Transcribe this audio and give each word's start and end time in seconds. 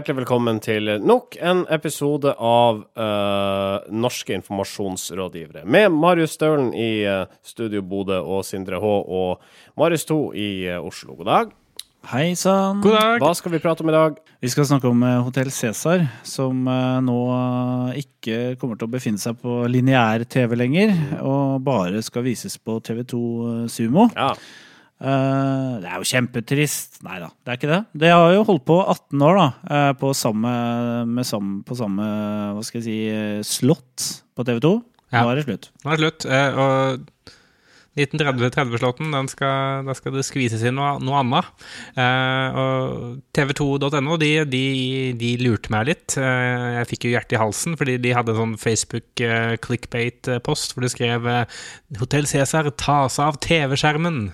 Hjertelig 0.00 0.22
velkommen 0.22 0.56
til 0.64 0.86
nok 1.04 1.34
en 1.44 1.58
episode 1.68 2.30
av 2.32 2.78
uh, 2.96 3.82
Norske 3.92 4.32
informasjonsrådgivere. 4.38 5.66
Med 5.68 5.92
Marius 5.92 6.38
Stølen 6.38 6.70
i 6.72 7.02
uh, 7.04 7.26
Studio 7.44 7.82
Bodø 7.84 8.16
og 8.16 8.40
Sindre 8.48 8.78
H 8.80 8.92
og 9.02 9.42
Marius 9.76 10.06
2 10.08 10.16
i 10.40 10.46
uh, 10.70 10.78
Oslo. 10.88 11.18
God 11.18 11.28
dag. 11.28 11.52
Hei 12.14 12.30
sann. 12.32 12.80
God 12.80 12.96
dag. 12.96 13.18
Hva 13.20 13.34
skal 13.36 13.52
vi 13.52 13.60
prate 13.60 13.84
om 13.84 13.92
i 13.92 13.96
dag? 13.98 14.16
Vi 14.40 14.54
skal 14.54 14.70
snakke 14.70 14.88
om 14.88 15.04
Hotell 15.26 15.52
Cæsar, 15.52 16.06
som 16.24 16.64
nå 17.04 17.18
ikke 18.00 18.56
kommer 18.56 18.80
til 18.80 18.88
å 18.88 18.94
befinne 18.96 19.20
seg 19.20 19.36
på 19.44 19.58
lineær 19.68 20.24
TV 20.24 20.56
lenger, 20.62 20.96
og 21.20 21.60
bare 21.68 22.00
skal 22.08 22.24
vises 22.24 22.56
på 22.56 22.80
TV2 22.88 23.68
Sumo. 23.68 24.08
Ja. 24.16 24.32
Uh, 25.00 25.80
det 25.80 25.88
er 25.88 25.96
jo 25.96 26.08
kjempetrist. 26.10 27.00
Nei 27.06 27.16
da, 27.22 27.30
det 27.40 27.52
er 27.52 27.60
ikke 27.60 27.70
det. 27.70 27.80
Det 28.02 28.10
har 28.12 28.34
jo 28.34 28.44
holdt 28.50 28.66
på 28.68 28.76
18 28.82 29.24
år, 29.24 29.38
da. 29.38 29.46
Uh, 29.64 29.92
på 30.00 30.12
samme, 30.16 30.52
samme, 31.24 31.62
på 31.64 31.78
samme 31.78 32.08
hva 32.56 32.64
skal 32.66 32.82
jeg 32.82 32.88
si, 32.90 33.54
slott 33.60 34.10
på 34.36 34.44
TV 34.44 34.60
2. 34.66 34.74
Ja. 35.10 35.24
Nå 35.24 35.32
er 35.32 35.40
det 35.40 35.48
slutt. 35.48 35.72
Nå 35.80 35.90
er 35.90 35.96
det 35.96 36.04
slutt. 36.04 36.28
Og 36.30 37.08
1930-slåtten, 37.98 39.08
den 39.10 39.26
skal, 39.32 39.82
da 39.88 39.96
skal 39.98 40.14
det 40.14 40.22
skvises 40.28 40.62
inn 40.68 40.76
noe, 40.78 40.92
noe 41.02 41.16
annet. 41.24 41.48
og 41.98 43.16
tv2.no, 43.34 44.18
de, 44.20 44.30
de, 44.46 44.62
de, 45.18 45.32
lurte 45.42 45.72
meg 45.74 45.88
litt. 45.88 46.14
jeg 46.14 46.86
fikk 46.92 47.08
jo 47.08 47.14
hjertet 47.16 47.34
i 47.34 47.40
halsen, 47.42 47.74
fordi 47.80 47.96
de 48.04 48.14
hadde 48.14 48.36
en 48.36 48.40
sånn 48.44 48.54
Facebook 48.62 49.24
clickbait-post 49.66 50.76
hvor 50.76 50.86
de 50.86 50.92
skrev 50.92 51.26
'Hotell 51.98 52.30
Cæsar 52.30 52.70
tas 52.78 53.18
av 53.18 53.42
TV-skjermen'. 53.42 54.28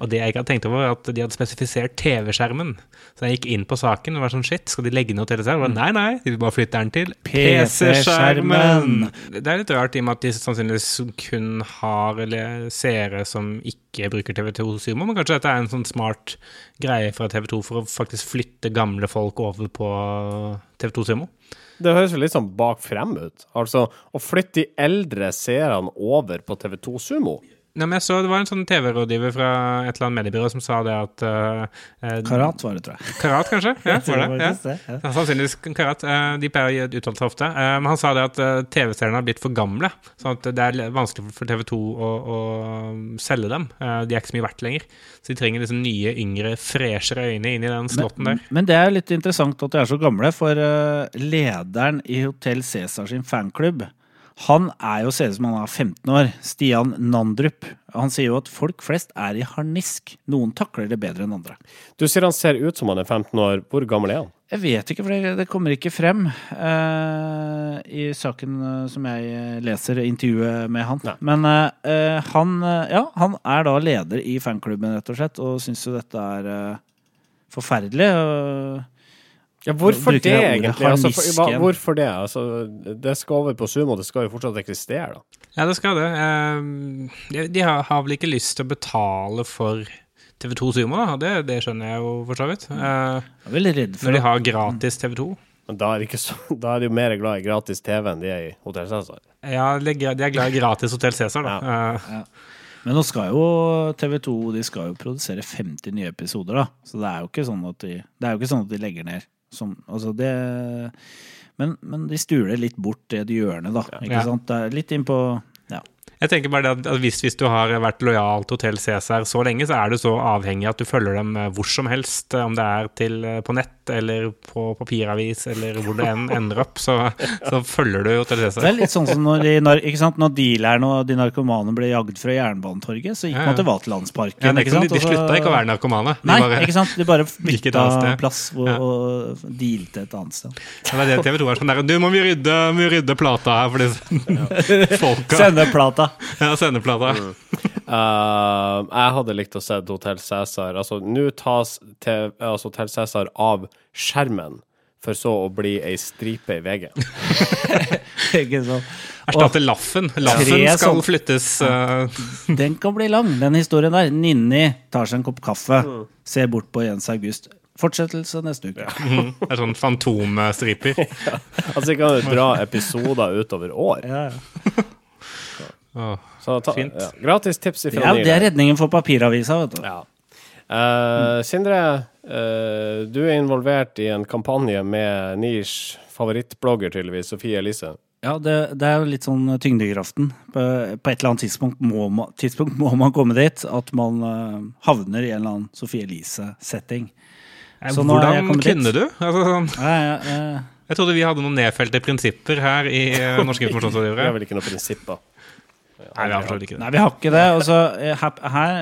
Og 0.00 0.10
det 0.10 0.20
jeg 0.20 0.32
ikke 0.32 0.42
hadde 0.42 0.50
tenkt 0.50 0.68
over, 0.68 0.82
var 0.82 0.96
at 0.96 1.08
de 1.10 1.22
hadde 1.24 1.36
spesifisert 1.36 1.96
TV-skjermen. 2.00 2.74
Så 3.16 3.26
jeg 3.26 3.38
gikk 3.38 3.48
inn 3.54 3.66
på 3.68 3.78
saken 3.80 4.18
og 4.18 4.26
var 4.26 4.34
sånn 4.34 4.46
shit, 4.46 4.66
skal 4.72 4.86
de 4.86 4.92
legge 4.94 5.16
ned 5.16 5.28
TV-skjermen? 5.30 5.76
Nei, 5.76 5.88
nei, 5.96 6.08
de 6.24 6.32
vil 6.32 6.40
bare 6.42 6.56
flytte 6.56 6.82
den 6.82 6.92
til 6.94 7.14
PC-skjermen. 7.28 9.08
Det 9.38 9.44
er 9.44 9.62
litt 9.62 9.74
rart 9.74 9.96
i 9.96 10.02
og 10.02 10.08
med 10.08 10.18
at 10.18 10.26
de 10.26 10.34
sannsynligvis 10.36 10.90
kun 11.26 11.50
har 11.78 12.22
eller 12.26 12.68
seere 12.74 13.24
som 13.28 13.56
ikke 13.66 14.10
bruker 14.12 14.36
TV2 14.36 14.76
Sumo, 14.82 15.06
men 15.06 15.16
kanskje 15.16 15.38
dette 15.38 15.52
er 15.52 15.62
en 15.62 15.70
sånn 15.72 15.86
smart 15.88 16.36
greie 16.82 17.12
fra 17.16 17.30
TV2 17.32 17.62
for 17.64 17.80
å 17.80 17.88
faktisk 17.88 18.34
flytte 18.34 18.72
gamle 18.74 19.08
folk 19.10 19.40
over 19.44 19.70
på 19.72 19.90
TV2 20.82 21.06
Sumo? 21.10 21.30
Det 21.76 21.92
høres 21.92 22.14
jo 22.14 22.20
litt 22.20 22.32
sånn 22.32 22.48
bak 22.56 22.80
frem 22.84 23.12
ut. 23.18 23.44
Altså 23.56 23.86
å 23.88 24.20
flytte 24.22 24.62
de 24.62 24.66
eldre 24.80 25.28
seerne 25.36 25.92
over 25.96 26.40
på 26.44 26.56
TV2 26.62 26.96
Sumo. 27.02 27.36
Ja, 27.76 27.84
men 27.84 27.98
jeg 27.98 28.04
så 28.06 28.20
Det 28.24 28.30
var 28.30 28.40
en 28.40 28.48
sånn 28.48 28.64
TV-rådgiver 28.68 29.34
fra 29.36 29.48
et 29.84 29.98
eller 29.98 30.08
annet 30.08 30.18
mediebyrå 30.22 30.48
som 30.52 30.62
sa 30.64 30.78
det 30.86 30.94
at 30.96 31.24
uh, 31.26 32.20
Karat 32.24 32.62
var 32.64 32.76
det, 32.78 32.82
tror 32.86 32.96
jeg. 32.96 33.16
Karat, 33.20 33.50
kanskje? 33.52 33.74
Ja, 33.86 33.98
var 34.06 34.32
det? 34.32 34.48
Ja. 34.64 34.76
ja. 34.88 35.12
Sannsynligvis 35.12 35.56
Karat. 35.76 36.04
Uh, 36.06 36.36
de 36.40 36.50
pleier 36.52 36.86
å 36.86 36.88
uttale 36.88 37.20
seg 37.20 37.26
ofte. 37.28 37.50
Uh, 37.52 37.76
men 37.82 37.90
han 37.92 38.00
sa 38.00 38.14
det 38.16 38.24
at 38.30 38.40
TV-seriene 38.72 39.20
har 39.20 39.26
blitt 39.26 39.42
for 39.42 39.52
gamle, 39.56 39.90
sånn 40.20 40.38
at 40.38 40.48
det 40.56 40.68
er 40.70 40.94
vanskelig 40.94 41.34
for 41.36 41.50
TV2 41.50 41.76
å, 41.76 42.10
å 42.16 42.38
selge 43.22 43.52
dem. 43.52 43.68
de 43.78 44.16
er 44.16 44.22
ikke 44.22 44.32
så 44.32 44.38
mye 44.38 44.46
verdt 44.46 44.64
lenger. 44.64 44.88
Så 45.20 45.32
de 45.32 45.38
trenger 45.42 45.64
liksom 45.64 45.82
nye, 45.84 46.14
yngre, 46.24 46.54
freshere 46.60 47.28
øyne 47.34 47.56
inn 47.58 47.66
i 47.66 47.72
den 47.72 47.92
slåtten 47.92 48.30
der. 48.30 48.40
Men 48.56 48.68
det 48.68 48.78
er 48.78 48.94
litt 48.94 49.12
interessant 49.14 49.60
at 49.66 49.76
de 49.76 49.82
er 49.82 49.90
så 49.90 50.00
gamle, 50.00 50.32
for 50.36 50.64
lederen 51.20 52.00
i 52.08 52.24
Hotell 52.24 52.64
Cæsar 52.64 53.12
sin 53.12 53.26
fanklubb 53.26 53.84
han 54.44 54.68
er 54.84 55.06
jo 55.06 55.12
ser 55.16 55.30
ut 55.32 55.38
som 55.38 55.48
han 55.48 55.62
er 55.62 55.70
15 55.70 56.12
år. 56.12 56.30
Stian 56.44 56.92
Nandrup. 57.00 57.64
Han 57.96 58.10
sier 58.12 58.28
jo 58.28 58.36
at 58.36 58.50
folk 58.52 58.84
flest 58.84 59.14
er 59.16 59.38
i 59.40 59.44
harnisk. 59.48 60.12
Noen 60.28 60.52
takler 60.56 60.90
det 60.90 60.98
bedre 61.00 61.24
enn 61.24 61.32
andre. 61.38 61.56
Du 61.96 62.04
sier 62.04 62.26
han 62.26 62.36
ser 62.36 62.58
ut 62.60 62.76
som 62.76 62.92
han 62.92 63.00
er 63.00 63.08
15 63.08 63.32
år. 63.40 63.62
Hvor 63.72 63.86
gammel 63.88 64.12
er 64.12 64.20
han? 64.20 64.32
Jeg 64.52 64.62
vet 64.62 64.92
ikke, 64.92 65.02
for 65.02 65.38
det, 65.40 65.46
kommer 65.50 65.72
ikke 65.74 65.90
frem 65.90 66.28
uh, 66.28 67.78
i 67.82 68.10
saken 68.14 68.58
uh, 68.60 68.84
som 68.92 69.08
jeg 69.08 69.62
leser, 69.66 70.04
intervjuet 70.04 70.70
med 70.70 70.86
han. 70.86 71.00
Nei. 71.08 71.16
Men 71.32 71.48
uh, 71.48 72.20
han, 72.28 72.52
ja, 72.92 73.06
han 73.16 73.34
er 73.40 73.66
da 73.66 73.74
leder 73.82 74.22
i 74.22 74.36
fanklubben, 74.42 74.94
rett 74.94 75.10
og 75.10 75.18
slett, 75.18 75.40
og 75.42 75.64
syns 75.64 75.82
jo 75.88 75.96
dette 75.96 76.28
er 76.36 76.76
forferdelig. 77.56 78.12
Uh, 78.12 78.84
ja, 79.66 79.74
hvorfor 79.74 80.14
det, 80.14 80.30
egentlig? 80.30 80.86
Altså, 80.86 81.10
for, 81.10 81.58
hvorfor 81.58 81.96
det? 81.98 82.06
Altså, 82.06 82.42
det 83.02 83.16
skal 83.18 83.40
over 83.42 83.56
på 83.58 83.66
Sumo, 83.66 83.96
det 83.98 84.06
skal 84.06 84.28
jo 84.28 84.32
fortsatt 84.36 84.58
eksistere, 84.62 85.16
da. 85.16 85.46
Ja, 85.56 85.66
det 85.66 85.74
skal 85.78 85.98
det. 85.98 86.06
Uh, 86.14 87.48
de 87.50 87.64
har, 87.64 87.82
har, 87.88 88.04
vel 88.06 88.14
ikke 88.14 88.30
lyst 88.30 88.54
til 88.58 88.66
å 88.66 88.70
betale 88.70 89.46
for 89.48 89.82
TV2 90.42 90.70
Sumo, 90.78 91.00
da. 91.00 91.16
Det, 91.18 91.32
det 91.48 91.58
skjønner 91.66 91.96
jeg 91.96 92.04
jo 92.04 92.12
for 92.28 92.42
så 92.42 92.48
vidt. 92.52 92.68
Uh, 92.70 92.78
jeg 92.78 93.50
er 93.50 93.56
veldig 93.58 93.74
redd 93.80 93.98
for 93.98 94.06
Når 94.06 94.18
de 94.18 94.24
har 94.28 94.46
gratis 94.52 95.00
TV2. 95.02 95.28
Men 95.66 95.80
da 95.82 95.92
er, 95.96 96.18
så, 96.22 96.36
da 96.62 96.76
er, 96.76 96.84
de 96.84 96.90
jo 96.92 96.98
mer 97.02 97.18
glad 97.18 97.42
i 97.42 97.46
gratis 97.48 97.82
TV 97.82 98.12
enn 98.12 98.22
de 98.22 98.30
er 98.30 98.50
i 98.52 98.56
Hotell 98.68 98.86
Cæsar. 98.92 99.22
Ja, 99.42 99.70
de 99.82 99.96
er 100.14 100.34
glad 100.34 100.52
i 100.54 100.60
gratis 100.60 100.94
Hotell 100.94 101.16
Cæsar, 101.16 101.42
da. 101.42 101.56
Ja. 101.58 101.78
Uh, 101.96 102.12
ja. 102.20 102.52
Men 102.86 102.94
nå 102.94 103.02
skal 103.02 103.32
jo 103.34 103.46
TV2 103.98 104.32
de 104.54 104.60
skal 104.62 104.92
jo 104.92 105.00
produsere 105.00 105.42
50 105.42 105.90
nye 105.96 106.12
episoder, 106.12 106.60
da. 106.60 106.68
Så 106.86 107.00
det 107.02 107.08
er 107.10 107.24
jo 107.24 107.32
ikke 107.32 107.46
sånn 107.48 107.64
at 107.66 107.80
de, 107.82 107.96
det 107.98 108.28
er 108.28 108.36
jo 108.36 108.38
ikke 108.38 108.50
sånn 108.52 108.62
at 108.62 108.70
de 108.70 108.78
legger 108.78 109.08
ned 109.08 109.26
som, 109.52 109.74
altså 109.86 110.12
det, 110.16 110.30
men, 111.60 111.76
men, 111.80 112.06
de 112.10 112.18
stuler 112.20 112.58
litt 112.60 112.76
bort 112.76 113.02
det 113.12 113.26
hjørnet, 113.32 113.74
da. 113.74 113.84
Ikke 114.00 114.18
ja. 114.18 114.24
sant? 114.26 114.46
Det 114.48 114.58
er 114.66 114.76
litt 114.76 114.92
inn 114.96 115.06
på 115.08 115.18
ja. 115.72 115.80
Jeg 116.22 116.32
tenker 116.32 116.52
bare 116.52 116.72
at 116.76 116.88
hvis, 117.02 117.20
hvis, 117.24 117.36
du 117.36 117.46
har 117.50 117.72
vært 117.82 118.04
lojal 118.06 118.46
til 118.46 118.56
Hotell 118.56 118.78
Cæsar 118.80 119.26
så 119.28 119.42
lenge, 119.46 119.66
så 119.68 119.76
er 119.78 119.92
du 119.92 119.98
så 120.00 120.14
avhengig 120.34 120.68
at 120.70 120.80
du 120.80 120.88
følger 120.88 121.18
dem 121.18 121.34
eh, 121.36 121.50
hvor 121.52 121.68
som 121.68 121.88
helst, 121.90 122.32
eh, 122.34 122.44
om 122.44 122.56
det 122.56 122.64
er 122.64 122.92
til, 122.96 123.18
eh, 123.24 123.42
på 123.44 123.56
nett 123.56 123.75
eller 123.92 124.30
på 124.52 124.68
papiravis 124.78 125.46
eller 125.52 125.78
hvor 125.84 125.96
det 125.98 126.06
enn 126.10 126.26
ender 126.34 126.62
opp, 126.62 126.80
så, 126.82 126.96
så 127.40 127.60
følger 127.66 128.06
du 128.06 128.12
Hotell 128.16 128.42
Cæsar. 128.44 128.64
Det 128.64 128.70
er 128.70 128.78
litt 128.80 128.92
sånn 128.92 129.08
som 129.08 129.22
når, 129.26 129.44
de, 129.44 129.76
ikke 129.90 130.00
sant? 130.00 130.20
når 130.20 130.34
dealerne 130.36 130.90
og 130.90 131.08
de 131.08 131.18
narkomane 131.18 131.74
ble 131.76 131.90
jagd 131.90 132.20
fra 132.20 132.36
Jernbanetorget, 132.36 133.18
så 133.18 133.30
gikk 133.30 133.38
ja, 133.38 133.44
ja. 133.44 133.52
man 133.52 133.60
til 133.60 133.68
Vaterlandsparken. 133.68 134.46
Ja, 134.46 134.54
ikke 134.64 134.74
sant? 134.74 134.88
De, 134.88 134.98
de 134.98 135.02
slutta 135.04 135.38
ikke 135.38 135.50
å 135.50 135.54
være 135.56 135.70
narkomane. 135.70 136.16
De 136.20 136.30
Nei, 136.30 136.38
bare, 136.44 136.60
ikke 136.66 136.76
sant? 136.76 136.96
De 136.98 137.08
bare 137.08 137.26
bytta 137.26 137.86
plass 138.20 138.42
og, 138.56 138.66
ja. 138.68 138.76
og 138.82 139.46
dealte 139.46 140.06
et 140.06 140.18
annet 140.18 140.38
sted. 140.40 140.60
Ja, 140.90 141.00
det 141.00 141.06
er 141.06 141.12
det 141.14 141.26
TV 141.26 141.40
2 141.42 141.50
er 141.52 141.60
sånn 141.60 141.72
der 141.72 141.82
Du, 141.86 141.96
må 142.02 142.10
vi 142.14 142.22
rydde, 142.30 142.58
må 142.76 142.84
vi 142.84 142.92
rydde 142.96 143.18
plata 143.18 143.60
her 143.62 143.72
for 143.72 143.84
disse 143.84 144.98
folka. 145.02 145.40
Sende 145.40 145.66
plata. 145.72 146.10
Ja, 146.40 146.52
sendeplata. 146.58 147.14
Mm. 147.16 147.34
Uh, 147.86 148.82
jeg 148.90 149.14
hadde 149.18 149.36
likt 149.38 149.56
å 149.58 149.62
se 149.62 149.78
Hotell 149.86 150.20
Cæsar. 150.22 150.78
Altså, 150.78 150.98
nå 151.02 151.28
tas 151.38 151.76
til, 152.02 152.32
altså, 152.40 152.70
Hotell 152.70 152.90
Cæsar 152.90 153.30
av 153.34 153.68
skjermen, 153.96 154.60
for 155.02 155.18
så 155.18 155.32
å 155.44 155.50
bli 155.52 155.76
ei 155.84 155.96
stripe 156.00 156.58
i 156.58 156.62
VG. 156.64 156.88
Ikke 158.42 158.62
sant. 158.66 158.96
Erstatte 159.26 159.60
Laffen. 159.62 160.08
Laffen 160.22 160.62
skal 160.70 160.78
sånn. 160.78 161.02
flyttes. 161.02 161.46
Uh... 161.62 162.06
Den 162.58 162.76
kan 162.82 162.94
bli 162.94 163.08
lang, 163.10 163.32
den 163.40 163.58
historien 163.58 163.94
der. 163.94 164.12
Ninni 164.14 164.68
tar 164.94 165.10
seg 165.10 165.20
en 165.20 165.26
kopp 165.26 165.40
kaffe, 165.44 165.82
mm. 165.82 166.02
ser 166.26 166.50
bort 166.52 166.70
på 166.74 166.84
Jens 166.86 167.10
August. 167.12 167.50
Fortsettelse 167.76 168.40
neste 168.46 168.70
uke. 168.72 168.86
Ja. 168.86 168.92
Mm. 169.04 169.32
Det 169.40 169.50
er 169.50 169.60
sånn 169.60 169.74
fantomstriper. 169.76 171.00
ja. 171.28 171.40
Altså, 171.74 171.88
vi 171.90 171.98
kan 171.98 172.20
jo 172.20 172.30
dra 172.30 172.46
episoder 172.62 173.40
utover 173.42 173.74
år. 173.74 174.06
Ja, 174.06 174.28
ja. 174.30 174.86
Oh, 175.96 176.18
ta, 176.60 176.74
fint. 176.76 176.92
Ja. 176.92 177.06
Gratis 177.22 177.56
tips 177.56 177.86
ifra 177.88 178.02
Ja, 178.02 178.10
det 178.20 178.28
er 178.28 178.42
redningen 178.50 178.76
for 178.76 178.92
papiravisa, 178.92 179.56
vet 179.62 179.78
du. 179.78 179.80
Ja. 179.80 180.02
Uh, 180.66 181.42
Sindre, 181.46 181.78
uh, 182.26 183.04
du 183.06 183.20
er 183.22 183.36
involvert 183.38 184.00
i 184.02 184.08
en 184.10 184.26
kampanje 184.26 184.82
med 184.82 185.38
Nirs 185.38 185.96
favorittblogger, 186.10 186.90
tydeligvis, 186.90 187.30
Sofie 187.30 187.60
Elise. 187.60 187.94
Ja, 188.24 188.38
det, 188.42 188.54
det, 188.74 188.88
er 188.88 189.02
jo 189.02 189.10
litt 189.12 189.26
sånn 189.28 189.46
tyngdekraften. 189.62 190.32
På, 190.54 190.62
på 190.98 191.12
et 191.12 191.20
eller 191.20 191.30
annet 191.30 191.44
tidspunkt 191.44 191.82
må, 191.84 192.08
man, 192.10 192.32
tidspunkt 192.40 192.78
må 192.80 192.90
man 192.98 193.14
komme 193.14 193.36
dit 193.38 193.62
at 193.68 193.92
man 193.94 194.22
uh, 194.24 194.62
havner 194.88 195.26
i 195.26 195.30
en 195.30 195.38
eller 195.38 195.52
annen 195.52 195.68
Sofie 195.76 196.08
Elise-setting. 196.08 197.10
Hvordan 197.92 198.50
kunne 198.56 198.90
dit. 198.90 198.96
du? 198.96 199.04
Altså, 199.20 199.44
sånn. 199.46 199.68
ja, 199.76 199.94
ja, 200.00 200.40
jeg 200.86 200.98
trodde 200.98 201.14
vi 201.16 201.22
hadde 201.26 201.42
noen 201.42 201.56
nedfelte 201.58 201.98
prinsipper 202.02 202.60
her 202.62 202.86
i 202.86 203.02
Norske 203.42 203.66
informasjonsrådgivere. 203.66 204.18
vi 204.22 204.28
har 204.30 204.34
vel 204.36 204.46
ikke 204.46 204.58
noen 204.58 204.68
prinsipper. 204.68 205.18
Nei, 206.14 206.26
vi 206.28 206.34
har 206.34 206.46
forstått 206.46 206.64
ikke 206.66 206.76
det. 206.76 206.80
Nei, 206.82 206.90
vi 206.94 207.02
har 207.02 207.12
ikke 207.12 207.32
det. 207.34 207.44
Altså, 207.56 207.76
her, 208.22 208.40
her 208.54 208.80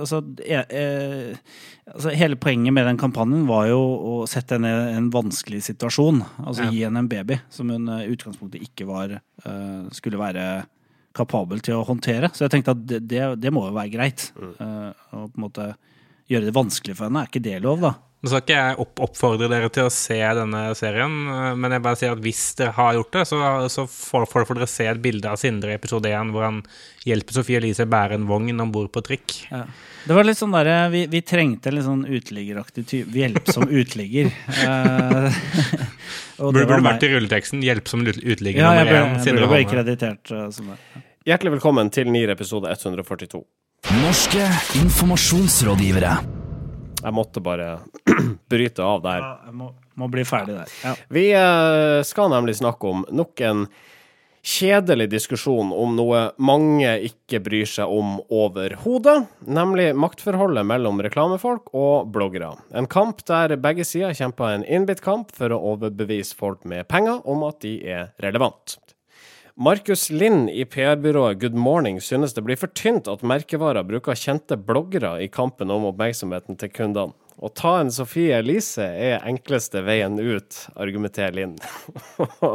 altså, 0.00 0.20
eh, 0.46 1.54
altså, 1.90 2.14
Hele 2.20 2.38
poenget 2.40 2.76
med 2.76 2.88
den 2.88 3.00
kampanjen 3.00 3.46
var 3.48 3.68
jo 3.70 3.78
å 3.80 4.14
sette 4.30 4.58
henne 4.58 4.72
i 4.90 4.98
en 4.98 5.08
vanskelig 5.14 5.62
situasjon. 5.68 6.22
Altså 6.44 6.68
ja. 6.68 6.74
gi 6.74 6.84
henne 6.86 7.04
en 7.04 7.10
baby 7.10 7.40
som 7.52 7.72
hun 7.72 7.88
i 7.98 8.10
utgangspunktet 8.12 8.64
ikke 8.66 8.88
var 8.88 9.16
uh, 9.18 9.88
skulle 9.94 10.20
være 10.20 10.46
kapabel 11.16 11.62
til 11.64 11.80
å 11.80 11.86
håndtere. 11.88 12.30
Så 12.34 12.46
jeg 12.46 12.54
tenkte 12.54 12.76
at 12.76 12.84
det, 12.86 13.02
det, 13.10 13.24
det 13.42 13.52
må 13.54 13.66
jo 13.66 13.76
være 13.76 13.94
greit. 13.94 14.30
Mm. 14.38 14.52
Uh, 14.60 15.08
å 15.16 15.24
på 15.26 15.40
en 15.40 15.46
måte 15.48 15.72
gjøre 16.30 16.46
det 16.46 16.54
vanskelig 16.54 16.96
for 16.98 17.08
henne. 17.08 17.24
Er 17.24 17.32
ikke 17.32 17.42
det 17.44 17.58
lov, 17.64 17.82
da? 17.82 17.96
Nå 18.20 18.28
skal 18.28 18.42
ikke 18.42 18.56
jeg 18.56 18.76
opp 18.82 19.00
oppfordre 19.00 19.46
dere 19.48 19.70
til 19.72 19.86
å 19.88 19.92
se 19.92 20.18
denne 20.36 20.58
serien, 20.76 21.12
eh, 21.32 21.54
men 21.56 21.72
jeg 21.72 21.82
bare 21.86 21.96
sier 21.96 22.10
at 22.12 22.20
hvis 22.20 22.42
dere 22.58 22.74
har 22.76 22.98
gjort 22.98 23.14
det, 23.16 23.22
så, 23.30 23.38
så 23.72 23.86
får, 23.88 24.26
får 24.28 24.58
dere 24.58 24.68
se 24.68 24.88
et 24.90 25.00
bilde 25.00 25.30
av 25.30 25.38
Sindre 25.40 25.72
i 25.72 25.78
episode 25.78 26.10
1 26.12 26.34
hvor 26.34 26.44
han 26.44 26.58
hjelper 27.08 27.38
Sofie 27.38 27.56
Elise 27.62 27.86
bære 27.88 28.18
en 28.18 28.26
vogn 28.28 28.60
om 28.60 28.74
bord 28.74 28.90
på 28.92 29.00
trikk. 29.06 29.38
Ja. 29.48 29.62
Det 30.04 30.18
var 30.18 30.28
litt 30.28 30.36
sånn 30.36 30.52
der, 30.52 30.68
vi, 30.92 31.06
vi 31.08 31.22
trengte 31.24 31.72
en 31.72 31.78
litt 31.78 31.86
sånn 31.88 32.04
uteliggeraktig 32.04 32.84
type 32.92 33.16
Hjelpsom 33.22 33.72
uteligger. 33.80 34.28
uh, 34.66 35.40
burde 36.44 36.66
burde 36.66 36.82
vært 36.90 37.08
i 37.08 37.12
rulleteksten 37.14 37.64
'Hjelpsom 37.64 38.04
uteligger' 38.04 38.60
ja, 38.60 38.74
nummer 38.82 39.00
én. 39.00 39.16
Sindre 39.24 39.48
ble, 39.48 39.62
ble 39.62 39.72
kreditert 39.72 40.34
som 40.52 40.68
det. 40.74 40.78
Hjertelig 41.28 41.56
velkommen 41.56 41.88
til 41.92 42.12
NIR 42.12 42.36
episode 42.36 42.68
142. 42.68 43.40
Norske 44.04 44.44
informasjonsrådgivere. 44.84 46.49
Jeg 47.00 47.16
måtte 47.16 47.42
bare 47.44 47.78
bryte 48.52 48.84
av 48.84 49.04
der. 49.04 49.22
Ja, 49.24 49.30
jeg 49.48 49.56
må, 49.60 49.70
må 50.00 50.10
bli 50.12 50.26
ferdig 50.28 50.58
der. 50.58 50.74
Ja. 50.84 50.96
Vi 51.12 51.30
uh, 51.36 52.00
skal 52.06 52.32
nemlig 52.32 52.58
snakke 52.60 52.92
om 52.92 53.06
nok 53.08 53.40
en 53.46 53.64
kjedelig 54.40 55.10
diskusjon 55.12 55.72
om 55.76 55.96
noe 55.98 56.22
mange 56.40 56.88
ikke 57.04 57.42
bryr 57.44 57.68
seg 57.68 57.92
om 57.92 58.18
overhodet, 58.32 59.26
nemlig 59.44 59.90
maktforholdet 59.92 60.64
mellom 60.68 61.02
reklamefolk 61.04 61.74
og 61.76 62.08
bloggere. 62.14 62.54
En 62.72 62.88
kamp 62.90 63.20
der 63.28 63.56
begge 63.60 63.84
sider 63.84 64.16
kjemper 64.16 64.54
en 64.54 64.64
innbitt 64.64 65.04
kamp 65.04 65.34
for 65.36 65.52
å 65.52 65.60
overbevise 65.74 66.36
folk 66.36 66.64
med 66.64 66.88
penger 66.88 67.20
om 67.28 67.44
at 67.48 67.60
de 67.64 67.76
er 67.84 68.14
relevant. 68.24 68.78
Markus 69.60 70.06
Lind 70.10 70.48
i 70.50 70.64
PR-byrået 70.64 71.36
Good 71.40 71.52
Morning 71.52 71.98
synes 72.00 72.32
det 72.32 72.40
blir 72.46 72.56
for 72.56 72.72
tynt 72.72 73.10
at 73.12 73.20
merkevarer 73.20 73.84
bruker 73.84 74.16
kjente 74.16 74.56
bloggere 74.56 75.18
i 75.20 75.26
kampen 75.28 75.68
om 75.68 75.84
oppmerksomheten 75.90 76.56
til 76.56 76.72
kundene. 76.72 77.12
Å 77.36 77.50
ta 77.52 77.74
en 77.82 77.92
Sofie 77.92 78.38
Elise 78.38 78.86
er 78.88 79.26
enkleste 79.28 79.82
veien 79.84 80.16
ut, 80.16 80.62
argumenterer 80.80 81.36
Lind. 81.36 81.60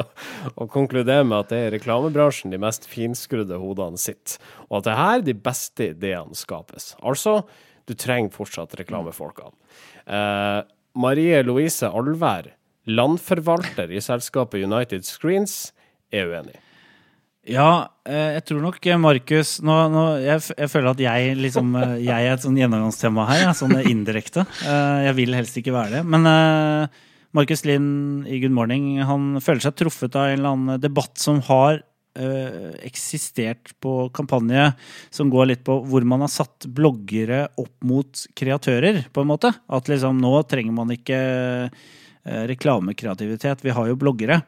og 0.58 0.66
konkluderer 0.74 1.30
med 1.30 1.44
at 1.44 1.54
det 1.54 1.62
er 1.62 1.70
i 1.70 1.76
reklamebransjen 1.76 2.58
de 2.58 2.64
mest 2.66 2.90
finskrudde 2.90 3.62
hodene 3.62 4.02
sitter, 4.02 4.42
og 4.72 4.80
at 4.80 4.90
det 4.90 4.96
er 4.96 5.02
her 5.04 5.30
de 5.30 5.40
beste 5.46 5.92
ideene 5.94 6.42
skapes. 6.42 6.96
Altså, 7.06 7.44
du 7.86 7.94
trenger 7.94 8.34
fortsatt 8.34 8.74
reklamefolkene. 8.82 9.54
Eh, 10.10 10.60
Marie 10.98 11.46
Louise 11.46 11.86
Alvær, 11.86 12.56
landforvalter 12.90 13.94
i 13.94 14.02
selskapet 14.02 14.66
United 14.66 15.06
Screens, 15.06 15.68
er 16.10 16.34
uenig. 16.34 16.65
Ja, 17.46 17.94
eh, 18.10 18.36
jeg 18.40 18.46
tror 18.50 18.62
nok 18.64 18.80
eh, 18.90 18.98
Markus 18.98 19.60
nå, 19.62 19.74
nå, 19.94 20.04
jeg, 20.24 20.42
jeg, 20.58 20.70
føler 20.72 20.96
at 20.96 21.02
jeg 21.04 21.34
liksom 21.38 21.76
eh, 21.78 21.98
Jeg 22.08 22.26
er 22.26 22.34
et 22.34 22.46
sånn 22.46 22.58
gjennomgangstema 22.58 23.26
her, 23.30 23.50
sånn 23.58 23.76
indirekte. 23.86 24.48
Jeg 24.66 25.14
vil 25.20 25.36
helst 25.38 25.60
ikke 25.62 25.76
være 25.76 26.00
det. 26.00 26.06
Men 26.10 26.26
Markus 27.36 27.66
Lind 27.68 28.26
i 28.32 28.40
Good 28.42 28.56
Morning 28.56 29.04
han 29.06 29.36
føler 29.44 29.62
seg 29.68 29.78
truffet 29.78 30.18
av 30.18 30.32
en 30.32 30.40
eller 30.40 30.56
annen 30.56 30.82
debatt 30.82 31.22
som 31.22 31.44
har 31.50 31.84
eksistert 32.16 33.74
på 33.84 34.06
kampanje, 34.16 34.70
som 35.12 35.28
går 35.28 35.50
litt 35.50 35.66
på 35.68 35.74
hvor 35.84 36.06
man 36.08 36.24
har 36.24 36.32
satt 36.32 36.64
bloggere 36.72 37.42
opp 37.60 37.74
mot 37.84 38.22
kreatører, 38.40 39.02
på 39.12 39.26
en 39.26 39.30
måte. 39.34 39.52
At 39.68 39.92
liksom 39.92 40.22
nå 40.24 40.32
trenger 40.48 40.78
man 40.78 40.94
ikke 40.96 41.20
reklamekreativitet, 42.24 43.66
vi 43.68 43.76
har 43.76 43.92
jo 43.92 44.00
bloggere. 44.00 44.40